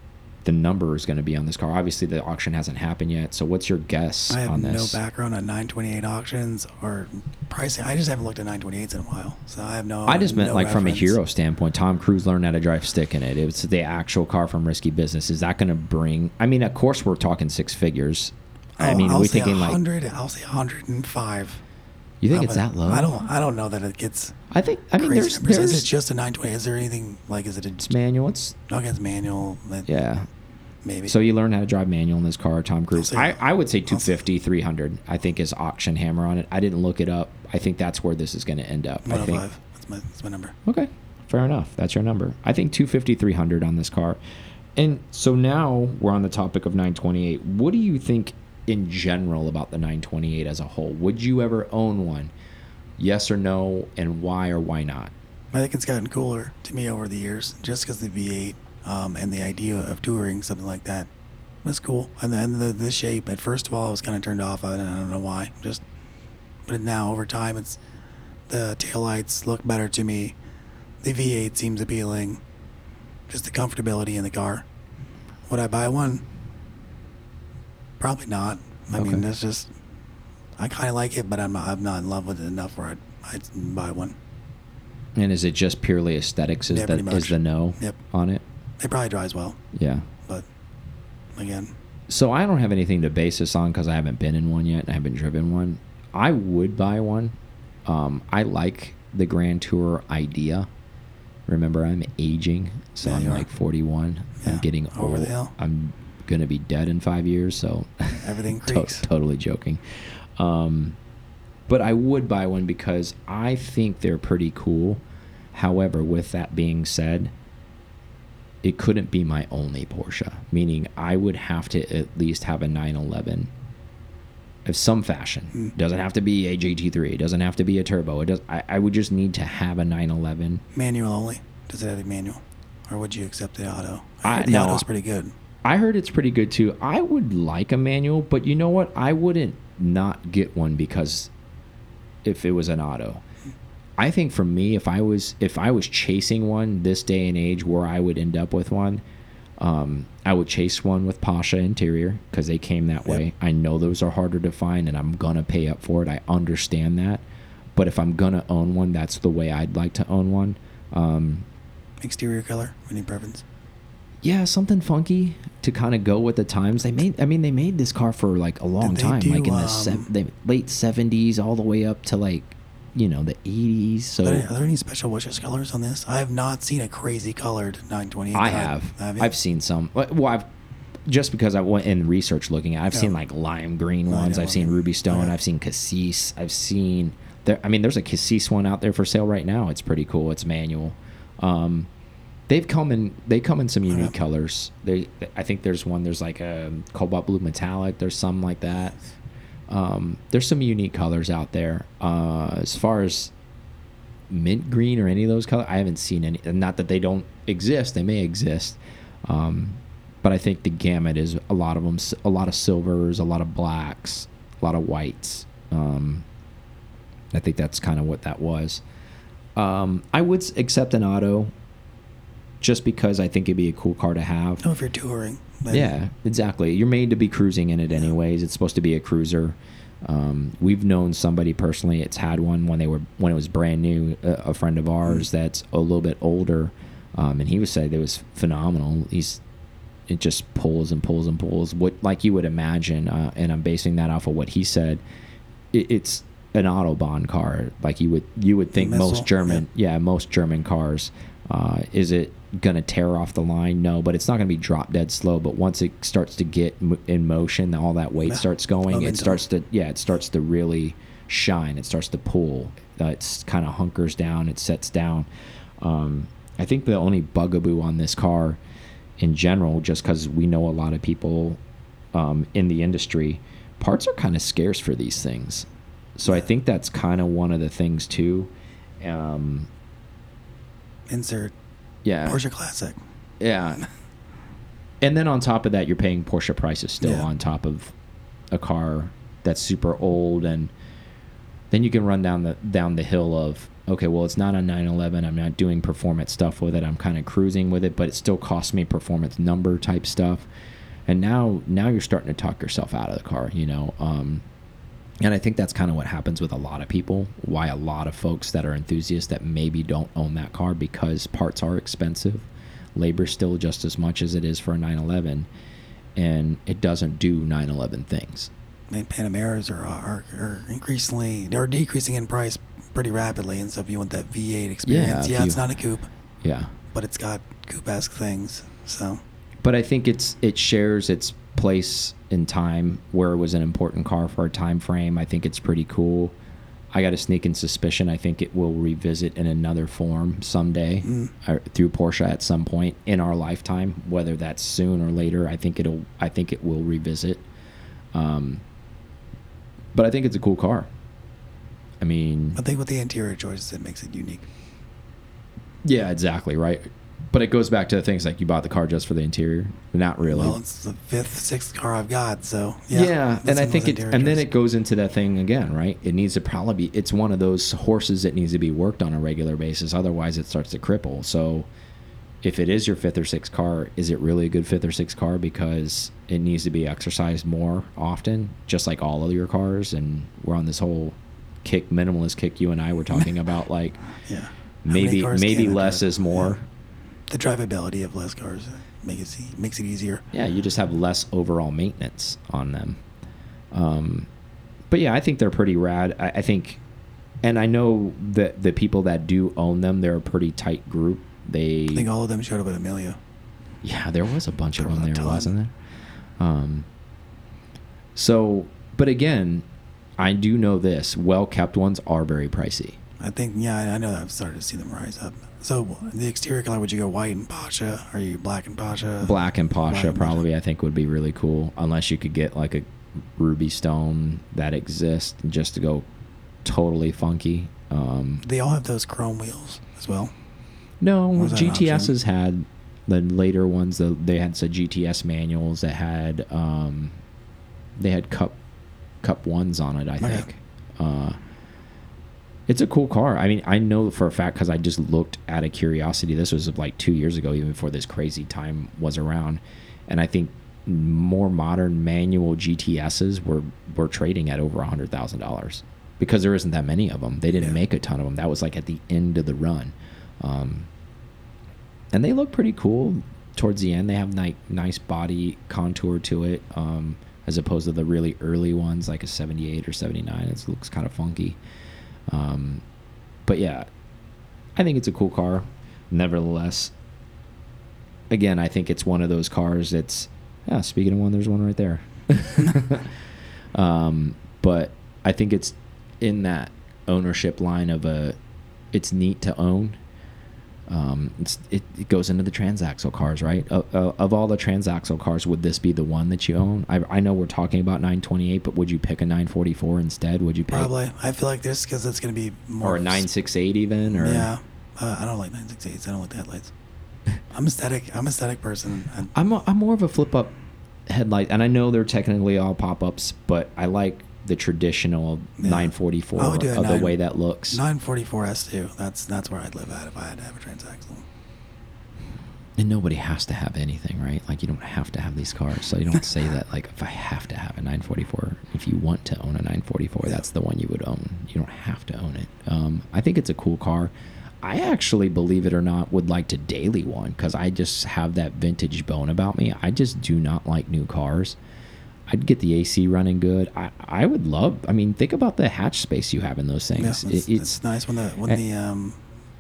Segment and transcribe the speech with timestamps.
[0.45, 1.77] the number is going to be on this car?
[1.77, 3.35] Obviously, the auction hasn't happened yet.
[3.35, 7.09] So what's your guess I have on no background on 928 auctions or
[7.49, 7.85] pricing.
[7.85, 10.07] I just haven't looked at 928s in a while, so I have no.
[10.07, 11.75] I just meant no like from a hero standpoint.
[11.75, 13.37] Tom Cruise learned how to drive stick in it.
[13.37, 15.31] It's the actual car from Risky Business.
[15.31, 16.31] Is that going to bring?
[16.41, 18.33] I mean, of course, we're talking six figures.
[18.79, 20.07] I oh, I'll- mean, I'll we're say thinking like 100.
[20.07, 21.63] I'll say 105.
[22.21, 22.89] You think it's that low?
[22.89, 23.31] I don't.
[23.31, 24.35] I don't know that it gets.
[24.53, 24.81] I think.
[24.93, 26.55] I mean, there's there's Is it just a 920?
[26.55, 27.47] Is there anything like?
[27.47, 28.29] Is it a it's manual.
[28.29, 28.89] It's okay?
[28.89, 29.57] It's manual.
[29.69, 30.27] That, yeah.
[30.85, 31.09] maybe.
[31.09, 33.15] So you learn how to drive manual in this car, Tom Cruise.
[33.15, 34.99] I, I would say 250, 300.
[35.09, 36.47] I think is auction hammer on it.
[36.51, 37.31] I didn't look it up.
[37.55, 39.03] I think that's where this is going to end up.
[39.09, 39.39] I oh think.
[39.39, 39.61] 105.
[39.73, 39.99] That's my.
[39.99, 40.53] That's my number.
[40.69, 40.89] Okay,
[41.29, 41.75] fair enough.
[41.77, 42.35] That's your number.
[42.45, 44.19] I think 250, 300 on this car.
[44.77, 47.45] And so now we're on the topic of 928.
[47.45, 48.33] What do you think
[48.71, 50.93] in general about the 928 as a whole?
[50.95, 52.31] Would you ever own one?
[52.97, 55.11] Yes or no, and why or why not?
[55.53, 58.55] I think it's gotten cooler to me over the years, just because the V8
[58.89, 61.07] um, and the idea of touring something like that
[61.65, 62.11] was cool.
[62.21, 64.65] And then the, the shape, at first of all, I was kind of turned off.
[64.65, 65.53] I don't, I don't know why.
[65.63, 65.83] Just,
[66.67, 67.79] but now over time, it's
[68.49, 70.35] the taillights look better to me.
[71.03, 72.41] The V8 seems appealing.
[73.29, 74.65] Just the comfortability in the car.
[75.51, 76.25] Would I buy one?
[78.01, 78.59] Probably not.
[78.93, 79.11] I Okay.
[79.11, 79.69] mean, that's just.
[80.59, 82.77] I kind of like it, but I'm not, I'm not in love with it enough
[82.77, 84.15] where I'd, I'd buy one.
[85.17, 86.71] And is it just purely aesthetics?
[86.71, 87.95] Is Yeah, the pretty is the no Yep.
[88.13, 88.43] on it?
[88.83, 90.01] It probably drives well, Yeah.
[90.29, 90.45] but
[91.39, 91.69] again,
[92.09, 94.67] So I don't have anything to base this on because I haven't been in one
[94.67, 95.79] yet and I haven't driven one.
[96.13, 97.31] I would buy one.
[97.87, 100.69] Um, I like the Grand Tour idea.
[101.47, 104.23] Remember, I'm aging, so Yeah, I'm like 41.
[104.47, 105.21] I'm getting over old.
[105.21, 105.53] the hill.
[105.59, 105.93] I'm
[106.31, 107.85] gonna be dead in five years, so
[108.27, 109.03] Everything To- creaks.
[109.03, 109.79] totally joking.
[110.39, 110.97] Um,
[111.69, 114.97] but I would buy one because I think they're pretty cool.
[115.55, 117.31] However, with that being said,
[118.63, 120.33] it couldn't be my only Porsche.
[120.51, 123.49] Meaning, I would have to at least have a 911
[124.67, 125.49] of some fashion.
[125.55, 125.77] Mm.
[125.77, 127.13] Doesn't have to be a GT3.
[127.13, 128.21] It doesn't have to be a turbo.
[128.21, 128.41] It does.
[128.49, 130.61] I, I would just need to have a 911.
[130.77, 131.41] manual only.
[131.69, 132.43] Does it have a manual,
[132.91, 134.03] or would you accept the auto?
[134.25, 135.31] I- heard the no, auto's pretty good.
[135.65, 136.77] I heard it's pretty good too.
[136.81, 138.91] I would like a manual, but you know what?
[138.97, 141.31] I wouldn't not get one because
[142.25, 143.23] if it was an auto.
[143.99, 147.37] I think for me, if I was if I was chasing one this day and
[147.37, 149.03] age, where I would end up with one,
[149.59, 153.35] um, I would chase one with Pasha interior because they came that way.
[153.43, 156.09] I know those are harder to find, and I'm gonna pay up for it.
[156.09, 157.21] I understand that,
[157.75, 160.57] but if I'm gonna own one, that's the way I'd like to own one.
[160.95, 161.45] Um,
[162.03, 163.45] Exterior color, any preference?
[164.23, 166.83] Yeah, something funky to kind of go with the times.
[166.83, 169.47] They made, I mean, they made this car for like a long time, do, like
[169.47, 172.43] in the um, the late seventies, all the way up to like,
[172.95, 174.07] you know, the eighties.
[174.07, 176.05] So are, there, are there any special wishes colors on this?
[176.09, 178.37] I have not seen a crazy colored 928.
[178.37, 179.23] I have, have?
[179.23, 179.91] I've seen some.
[179.95, 180.45] Well, I've
[181.09, 183.01] just because I went in research looking at, I've Yeah.
[183.01, 184.39] seen like lime green ones.
[184.39, 185.27] I've seen ruby stone.
[185.29, 185.33] Yeah.
[185.33, 186.35] I've seen cassis.
[186.37, 187.15] I've seen
[187.47, 187.59] there.
[187.65, 189.71] I mean, there's a cassis one out there for sale right now.
[189.71, 190.31] It's pretty cool.
[190.31, 190.93] It's manual.
[191.41, 191.87] Um,
[192.51, 193.15] they've come in.
[193.27, 194.19] They come in some unique Yeah.
[194.19, 194.73] colors.
[194.85, 195.07] They.
[195.37, 196.03] I think there's one.
[196.03, 197.97] There's like a cobalt blue metallic.
[197.99, 198.93] There's some like that.
[199.71, 201.87] Um, there's some unique colors out there.
[202.01, 203.31] Uh, as far as
[204.29, 206.41] mint green or any of those colors, I haven't seen any.
[206.45, 208.77] Not that they don't exist; they may exist.
[209.29, 209.75] Um,
[210.23, 211.99] but I think the gamut is a lot of them.
[212.25, 214.27] A lot of silvers, a lot of blacks,
[214.61, 215.47] a lot of whites.
[215.71, 216.25] Um,
[217.33, 218.83] I think that's kind of what that was.
[219.57, 221.47] Um, I would accept an auto,
[222.61, 224.65] just because I think it'd be a cool car to have.
[224.65, 225.39] No, if you're touring.
[225.63, 226.73] then- Yeah, exactly.
[226.73, 228.43] You're made to be cruising in it anyways.
[228.43, 229.55] It's supposed to be a cruiser.
[230.07, 232.01] Um, we've known somebody personally.
[232.03, 234.17] It's had one when they were when it was brand new.
[234.23, 235.33] A, a friend of ours Mm.
[235.33, 236.71] that's a little bit older,
[237.17, 239.07] um, and he was saying it was phenomenal.
[239.11, 239.41] He's
[240.09, 241.75] it just pulls and pulls and pulls.
[241.75, 244.99] What like you would imagine, uh, and I'm basing that off of what he said.
[245.75, 249.99] It, it's an autobahn car, like you would you would think Missile, most German, yeah,
[249.99, 251.13] most German cars.
[251.51, 253.83] Uh, is it gonna tear off the line?
[253.83, 255.39] No, but it's not gonna be drop dead slow.
[255.39, 256.77] But once it starts to get
[257.07, 259.03] in motion, all that weight starts going.
[259.03, 260.95] It starts to yeah, it starts to really
[261.27, 261.79] shine.
[261.79, 262.73] It starts to pull.
[263.01, 264.49] Uh, it's kind of hunkers down.
[264.49, 265.25] It sets down.
[265.81, 266.27] Um,
[266.59, 268.59] I think the only bugaboo on this car,
[269.19, 271.57] in general, just because we know a lot of people
[272.13, 273.41] um, in the industry,
[273.79, 275.67] parts are kind of scarce for these things.
[276.17, 278.49] So I think that's kind of one of the things too.
[279.03, 279.69] Um,
[281.09, 281.53] Insert
[282.05, 282.95] yeah, Porsche Classic.
[283.39, 283.87] yeah.
[285.03, 287.23] And then on top of that, you're paying Porsche prices still Yeah.
[287.23, 287.91] on top of
[288.53, 289.09] a car
[289.45, 290.69] that's super old, and
[291.71, 294.61] then you can run down the down the hill of okay, well, it's not a
[294.61, 295.25] 911.
[295.25, 296.85] I'm not doing performance stuff with it.
[296.85, 300.47] I'm kind of cruising with it, but it still costs me performance number type stuff.
[301.09, 303.95] And now now you're starting to talk yourself out of the car, you know.
[303.99, 304.43] Um,
[305.23, 307.27] and I think that's kind of what happens with a lot of people.
[307.43, 311.27] Why a lot of folks that are enthusiasts that maybe don't own that car because
[311.27, 312.41] parts are expensive,
[312.97, 315.47] labor still just as much as it is for a 911,
[316.17, 318.51] and it doesn't do 911 things.
[318.91, 322.59] Mean, Panameras are, are, are increasingly, they're decreasing in price
[322.93, 323.61] pretty rapidly.
[323.61, 326.05] And so if you want that V8 experience, if yeah, it's you- not a coupe,
[326.43, 328.65] Yeah, but it's got coupe-esque things.
[328.87, 329.21] So
[329.63, 334.07] but I think it's it shares its place in time where it was an important
[334.07, 335.19] car for our time frame.
[335.19, 336.31] I think it's pretty cool.
[336.93, 338.09] I got a sneaking suspicion.
[338.09, 341.29] I think it will revisit in another form someday Mm.
[341.47, 345.49] or through Porsche at some point in our lifetime, whether that's soon or later.
[345.49, 346.05] I think it'll.
[346.21, 347.39] I think it will revisit.
[348.13, 348.61] Um,
[349.95, 350.87] but I think it's a cool car.
[352.03, 354.41] I mean, I think with the interior choices, it makes it unique.
[355.85, 356.81] yeah, exactly right.
[357.33, 359.21] But it goes back to the things like you bought the car just for the
[359.21, 359.67] interior.
[359.93, 360.41] Not really.
[360.49, 363.03] Well, it's the fifth, sixth car I've got, so yeah.
[363.03, 365.97] Yeah, and I think it, and then it goes into that thing again, right?
[366.03, 366.99] It needs to probably be.
[366.99, 369.95] It's one of those horses that needs to be worked on a regular basis.
[369.95, 371.25] Otherwise, it starts to cripple.
[371.25, 371.65] So,
[372.43, 374.91] if it is your fifth or sixth car, is it really a good fifth or
[374.91, 379.47] sixth car because it needs to be exercised more often, just like all of your
[379.47, 379.93] cars?
[379.93, 381.13] And we're on this whole
[381.63, 382.61] kick minimalist kick.
[382.61, 383.95] You and I were talking about like
[384.29, 384.41] yeah.
[384.41, 384.51] How
[384.85, 386.59] maybe maybe less is more.
[386.61, 386.67] Yeah.
[387.31, 388.69] The drivability of less cars
[389.03, 390.21] makes it, makes it easier.
[390.33, 392.97] yeah, you just have less overall maintenance on them.
[393.73, 394.27] Um,
[394.91, 396.17] but yeah, I think they're pretty rad.
[396.19, 396.81] I, I think,
[397.43, 401.21] and I know that the people that do own them, they're a pretty tight group.
[401.49, 403.17] They, I think all of them showed up at Amelia.
[403.83, 405.69] yeah, there was a bunch of them was there, wasn't there?
[406.41, 406.85] Um,
[408.15, 408.67] so,
[408.97, 409.63] but again,
[410.19, 412.95] I do know this: well kept ones are very pricey.
[413.21, 415.33] I think, yeah, I I know that I've started to see them rise up.
[415.63, 418.07] So the exterior color, would you go white and Pasha?
[418.15, 419.25] Are you black and Pasha?
[419.29, 422.33] Black and Black Pasha and probably I think would be really cool, unless you could
[422.33, 422.83] get like a
[423.39, 426.03] ruby stone that exists just to go
[426.65, 427.69] totally funky.
[427.91, 430.31] Um, They all have those chrome wheels as well.
[431.01, 432.65] no, Was that an GTSs had
[433.09, 433.99] the later ones.
[433.99, 437.11] The, they had some GTS manuals that had um,
[438.01, 438.53] they had cup
[439.23, 440.09] cup ones on it.
[440.09, 440.29] I Okay.
[440.29, 440.55] think.
[440.99, 441.33] Uh,
[442.71, 443.37] it's a cool car.
[443.37, 446.35] I mean, I know for a fact because I just looked out of curiosity.
[446.35, 449.59] This was like two years ago, even before this crazy time was around,
[450.07, 450.51] and I think
[450.87, 453.63] more modern manual GTSs were
[453.97, 455.83] were trading at over a hundred thousand dollars
[456.21, 457.41] because there isn't that many of them.
[457.41, 457.75] They didn't Yeah.
[457.75, 458.37] make a ton of them.
[458.37, 459.93] That was like at the end of the run,
[460.41, 460.85] um,
[462.13, 463.23] and they look pretty cool
[463.57, 464.09] towards the end.
[464.09, 467.17] They have like nice body contour to it, um,
[467.49, 470.45] as opposed to the really early ones like a '78 or '79.
[470.45, 471.57] It looks kind of funky.
[472.33, 472.83] Um,
[473.47, 473.85] but yeah,
[474.77, 475.65] I think it's a cool car.
[476.11, 476.91] Nevertheless,
[478.31, 480.29] again, I think it's one of those cars that's
[480.67, 482.01] Yeah, speaking of one, there's one right there.
[483.75, 484.91] um, but
[485.25, 485.75] I think it's
[486.21, 486.71] in that
[487.09, 488.35] ownership line of a,
[488.93, 489.97] it's neat to own.
[490.91, 493.65] Um, it's, it, it goes into the transaxle cars, right?
[493.71, 496.85] Uh, uh, of all the transaxle cars, would this be the one that you own?
[496.89, 500.43] I, I know we're talking about 928, but would you pick a 944 instead?
[500.43, 501.13] Would you pick Probably.
[501.23, 504.17] I feel like this because it's going to be more or a 968 even?
[504.17, 504.59] Or Yeah.
[505.01, 506.09] Uh, I don't like 968s.
[506.09, 506.73] I don't like the headlights.
[507.55, 508.15] I'm aesthetic.
[508.15, 509.09] I'm aesthetic person.
[509.15, 510.51] I, I'm a, I'm more of a flip up
[511.09, 514.19] headlight, and I know they're technically all pop ups, but I like
[514.51, 515.71] the traditional Yeah.
[515.71, 517.77] 944 I would do a of the way that looks.
[517.77, 518.97] 944 S2.
[518.97, 521.17] That's that's where I'd live at if I had to have a transaxle.
[522.77, 524.43] And nobody has to have anything, right?
[524.49, 526.73] Like you don't have to have these cars, so you don't say that.
[526.73, 530.23] Like if I have to have a 944, if you want to own a 944,
[530.27, 530.33] Yeah.
[530.35, 531.29] that's the one you would own.
[531.49, 532.49] You don't have to own it.
[532.67, 534.11] Um, I think it's a cool car.
[534.63, 538.35] I actually, believe it or not, would like to daily one because I just have
[538.35, 539.73] that vintage bone about me.
[539.81, 541.57] I just do not like new cars.
[542.33, 543.71] I'd get the AC running good.
[543.75, 544.79] I, I would love.
[544.89, 547.25] I mean, think about the hatch space you have in those Yeah, things.
[547.25, 549.15] it's, It- it's nice when the when and- the um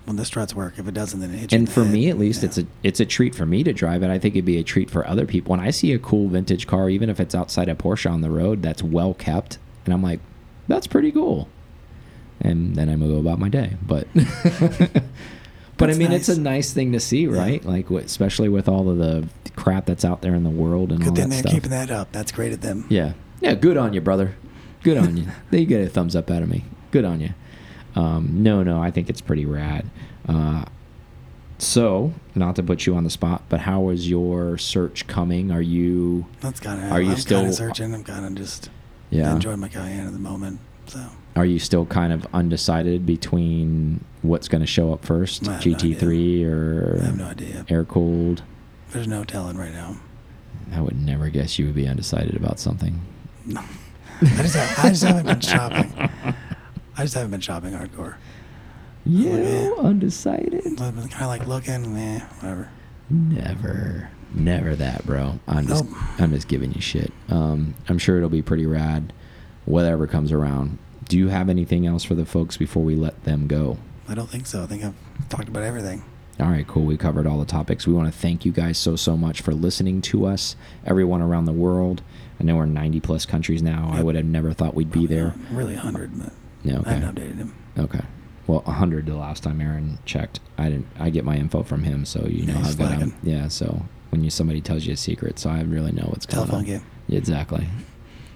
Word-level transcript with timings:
when 0.06 0.16
the 0.16 0.24
struts 0.24 0.54
work. 0.54 0.78
If 0.78 0.88
it 0.88 0.94
doesn't, 0.94 1.20
then 1.20 1.30
it 1.34 1.38
hits 1.38 1.52
and 1.52 1.70
for 1.70 1.84
head. 1.84 1.92
me 1.92 2.08
at 2.10 2.18
least 2.18 2.42
Yeah. 2.42 2.46
it's 2.48 2.58
a 2.58 2.66
it's 2.82 3.00
a 3.00 3.04
treat 3.06 3.34
for 3.34 3.44
me 3.46 3.62
to 3.64 3.72
drive 3.72 4.02
it 4.02 4.10
i 4.10 4.18
think 4.18 4.34
it'd 4.34 4.44
be 4.44 4.58
a 4.58 4.62
treat 4.64 4.88
for 4.90 5.06
other 5.06 5.26
people 5.26 5.50
when 5.50 5.60
i 5.60 5.70
see 5.70 5.92
a 5.92 5.98
cool 5.98 6.28
vintage 6.28 6.66
car 6.66 6.88
even 6.88 7.10
if 7.10 7.20
it's 7.20 7.34
outside 7.34 7.68
a 7.68 7.74
porsche 7.74 8.10
on 8.10 8.20
the 8.22 8.30
road 8.30 8.62
that's 8.62 8.82
well 8.82 9.14
kept 9.14 9.58
and 9.84 9.92
i'm 9.94 10.02
like 10.02 10.18
that's 10.68 10.86
pretty 10.86 11.12
cool 11.12 11.48
and 12.40 12.74
then 12.76 12.88
i'm 12.88 13.00
gonna 13.00 13.12
go 13.12 13.18
about 13.18 13.38
my 13.38 13.48
day 13.50 13.76
but 13.86 14.06
but 15.80 15.90
i 15.90 15.94
mean 15.94 16.12
it's 16.12 16.28
a 16.28 16.36
nice. 16.36 16.44
nice 16.66 16.72
thing 16.72 16.92
to 16.92 17.00
see 17.00 17.26
right 17.26 17.64
like 17.64 17.90
especially 17.90 18.48
with 18.48 18.68
all 18.68 18.88
of 18.88 18.98
the 18.98 19.28
crap 19.56 19.84
that's 19.86 20.04
out 20.04 20.22
there 20.22 20.34
in 20.34 20.42
the 20.42 20.50
world 20.50 20.90
and 20.92 21.02
all 21.02 21.10
Good 21.10 21.16
thing 21.16 21.28
that 21.28 21.34
they're 21.34 21.40
stuff 21.42 21.52
keeping 21.52 21.70
that 21.70 21.90
up. 21.90 22.12
That's 22.12 22.32
great 22.32 22.52
of 22.52 22.60
them. 22.62 22.86
yeah. 22.88 23.12
Yeah, 23.40 23.54
good 23.54 23.76
on 23.76 23.92
you, 23.92 24.00
brother. 24.00 24.36
Good 24.82 24.96
on 24.96 25.16
you. 25.16 25.26
They 25.50 25.64
get 25.64 25.82
a 25.82 25.88
thumbs 25.88 26.14
up 26.16 26.30
out 26.30 26.42
of 26.42 26.48
me. 26.48 26.64
Good 26.90 27.04
on 27.04 27.20
you. 27.20 27.30
Um, 27.94 28.42
no, 28.42 28.62
no, 28.62 28.82
I 28.82 28.90
think 28.90 29.10
it's 29.10 29.20
pretty 29.20 29.44
rad. 29.44 29.90
Uh, 30.28 30.64
so, 31.58 32.14
not 32.34 32.56
to 32.56 32.62
put 32.62 32.86
you 32.86 32.94
on 32.94 33.04
the 33.04 33.10
spot, 33.10 33.42
but 33.48 33.60
how 33.60 33.90
is 33.90 34.08
your 34.08 34.56
search 34.56 35.06
coming? 35.06 35.50
Are 35.50 35.60
you, 35.60 36.26
That's 36.40 36.60
kind 36.60 36.82
of. 36.82 36.92
Are 36.92 37.02
you 37.02 37.12
I'm 37.12 37.16
still- 37.16 37.52
searching? 37.52 37.94
I'm 37.94 38.04
kind 38.04 38.24
of 38.24 38.34
just 38.34 38.70
yeah, 39.10 39.32
enjoying 39.34 39.60
my 39.60 39.68
Cayenne 39.68 40.06
at 40.06 40.12
the 40.12 40.18
moment. 40.18 40.60
So 40.86 41.00
are 41.36 41.44
you 41.44 41.58
still 41.58 41.86
kind 41.86 42.12
of 42.12 42.26
undecided 42.34 43.06
between 43.06 44.04
what's 44.22 44.48
going 44.48 44.60
to 44.60 44.66
show 44.66 44.92
up 44.92 45.04
first, 45.04 45.48
I 45.48 45.54
have 45.54 45.66
no 45.66 45.72
GT3 45.72 46.44
or 46.46 46.98
I 47.00 47.04
have 47.06 47.18
no 47.18 47.24
idea. 47.26 47.64
air 47.68 47.84
cooled? 47.84 48.42
There's 48.90 49.06
no 49.08 49.24
telling 49.24 49.56
right 49.56 49.72
now. 49.72 49.96
I 50.72 50.80
would 50.80 51.00
never 51.00 51.28
guess 51.30 51.58
you 51.58 51.66
would 51.66 51.74
be 51.74 51.86
undecided 51.88 52.36
about 52.36 52.58
something. 52.58 53.00
No. 53.46 53.62
I 54.22 54.42
just 54.42 54.54
have, 54.56 54.84
I 54.84 54.88
just 54.90 55.02
haven't 55.02 55.26
been 55.26 55.40
shopping. 55.40 55.92
I 56.96 57.02
just 57.02 57.14
haven't 57.14 57.30
been 57.30 57.40
shopping 57.40 57.72
hardcore. 57.72 58.16
You 59.06 59.76
undecided? 59.78 60.66
I've 60.80 60.94
been 60.96 61.08
kind 61.08 61.22
of 61.22 61.28
like 61.28 61.46
looking, 61.46 61.96
eh, 61.96 62.20
whatever. 62.40 62.70
Never, 63.08 64.10
never 64.34 64.76
that, 64.76 65.06
bro. 65.06 65.40
I'm 65.48 65.66
just, 65.66 65.84
Nope. 65.84 65.94
I'm 66.18 66.30
just 66.32 66.48
giving 66.48 66.72
you 66.72 66.80
shit. 66.80 67.12
Um, 67.28 67.74
I'm 67.88 67.98
sure 67.98 68.18
it'll 68.18 68.28
be 68.28 68.42
pretty 68.42 68.66
rad, 68.66 69.12
whatever 69.64 70.06
comes 70.06 70.30
around. 70.32 70.78
Do 71.10 71.18
you 71.18 71.26
have 71.28 71.48
anything 71.48 71.86
else 71.88 72.04
for 72.04 72.14
the 72.14 72.24
folks 72.24 72.56
before 72.56 72.84
we 72.84 72.94
let 72.94 73.24
them 73.24 73.48
go? 73.48 73.78
I 74.08 74.14
don't 74.14 74.30
think 74.30 74.46
so. 74.46 74.62
I 74.62 74.66
think 74.66 74.84
I've 74.84 74.94
talked 75.28 75.48
about 75.48 75.64
everything. 75.64 76.04
All 76.38 76.46
right, 76.46 76.64
cool. 76.68 76.84
We 76.84 76.96
covered 76.96 77.26
all 77.26 77.40
the 77.40 77.44
topics. 77.44 77.84
We 77.84 77.92
want 77.92 78.12
to 78.12 78.16
thank 78.16 78.44
you 78.44 78.52
guys 78.52 78.78
so, 78.78 78.94
so 78.94 79.16
much 79.16 79.40
for 79.40 79.52
listening 79.52 80.02
to 80.02 80.24
us, 80.24 80.54
everyone 80.86 81.20
around 81.20 81.46
the 81.46 81.52
world. 81.52 82.02
I 82.38 82.44
know 82.44 82.54
we're 82.56 82.62
in 82.62 82.72
90 82.74 83.00
plus 83.00 83.26
countries 83.26 83.60
now. 83.60 83.90
I 83.92 84.02
would 84.02 84.14
have 84.14 84.24
never 84.24 84.52
thought 84.52 84.74
we'd 84.74 84.92
be 84.92 85.06
there. 85.06 85.34
Really, 85.50 85.74
100, 85.74 86.16
but 86.16 86.32
Yeah, 86.62 86.76
I 86.76 86.78
okay. 86.78 86.90
haven't 86.94 87.16
updated 87.16 87.36
him. 87.38 87.54
Okay. 87.76 88.00
Well, 88.46 88.60
100 88.60 89.06
the 89.06 89.16
last 89.16 89.42
time 89.42 89.60
Aaron 89.60 89.98
checked. 90.06 90.38
I 90.56 90.70
didn't. 90.70 90.86
I 90.98 91.10
get 91.10 91.24
my 91.24 91.36
info 91.36 91.64
from 91.64 91.82
him, 91.82 92.04
so 92.04 92.24
you 92.26 92.44
Yeah, 92.44 92.54
know 92.54 92.60
how 92.60 92.72
good 92.72 92.86
I'm. 92.86 93.14
Yeah. 93.24 93.48
So 93.48 93.82
when 94.10 94.22
you 94.22 94.30
somebody 94.30 94.60
tells 94.60 94.86
you 94.86 94.92
a 94.94 94.96
secret, 94.96 95.40
so 95.40 95.50
I 95.50 95.60
really 95.62 95.90
know 95.92 96.04
what's 96.04 96.24
going 96.24 96.42
on. 96.42 96.46
Telephone 96.46 96.58
on. 96.60 96.78
game. 96.80 96.86
Yeah, 97.08 97.18
exactly. 97.18 97.66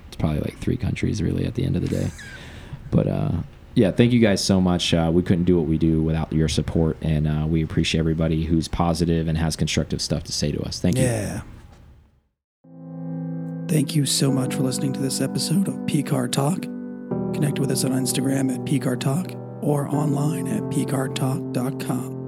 It's 0.08 0.16
probably 0.16 0.40
like 0.40 0.58
three 0.58 0.76
countries 0.76 1.22
really 1.22 1.46
at 1.46 1.54
the 1.54 1.64
end 1.64 1.76
of 1.76 1.82
the 1.82 1.88
day. 1.88 2.10
But 2.91 3.09
uh, 3.09 3.32
yeah, 3.74 3.91
thank 3.91 4.12
you 4.12 4.20
guys 4.20 4.43
so 4.43 4.61
much. 4.61 4.95
Uh, 4.95 5.11
we 5.12 5.22
couldn't 5.22 5.45
do 5.45 5.57
what 5.57 5.66
we 5.66 5.78
do 5.78 6.03
without 6.03 6.32
your 6.32 6.49
support, 6.49 6.97
and 7.03 7.26
uh, 7.26 7.47
we 7.47 7.62
appreciate 7.62 7.99
everybody 7.99 8.45
who's 8.45 8.68
positive 8.68 9.26
and 9.28 9.37
has 9.37 9.57
constructive 9.57 10.01
stuff 10.01 10.24
to 10.24 10.32
say 10.32 10.53
to 10.53 10.61
us. 10.62 10.78
Thank 10.78 10.97
you. 10.97 11.05
Yeah. 11.05 11.43
Thank 13.66 13.97
you 13.97 14.07
so 14.07 14.30
much 14.30 14.55
for 14.55 14.62
listening 14.62 14.93
to 14.93 15.01
this 15.01 15.20
episode 15.20 15.68
of 15.68 15.74
PCAR 15.87 16.30
Talk. 16.30 16.62
Connect 17.35 17.59
with 17.59 17.70
us 17.72 17.85
on 17.85 17.93
Instagram 17.93 18.53
at 18.55 18.61
PCAR 18.61 19.01
Talk 19.01 19.32
or 19.62 19.89
online 19.89 20.47
at 20.47 20.62
PCARTalk.com. 20.64 22.23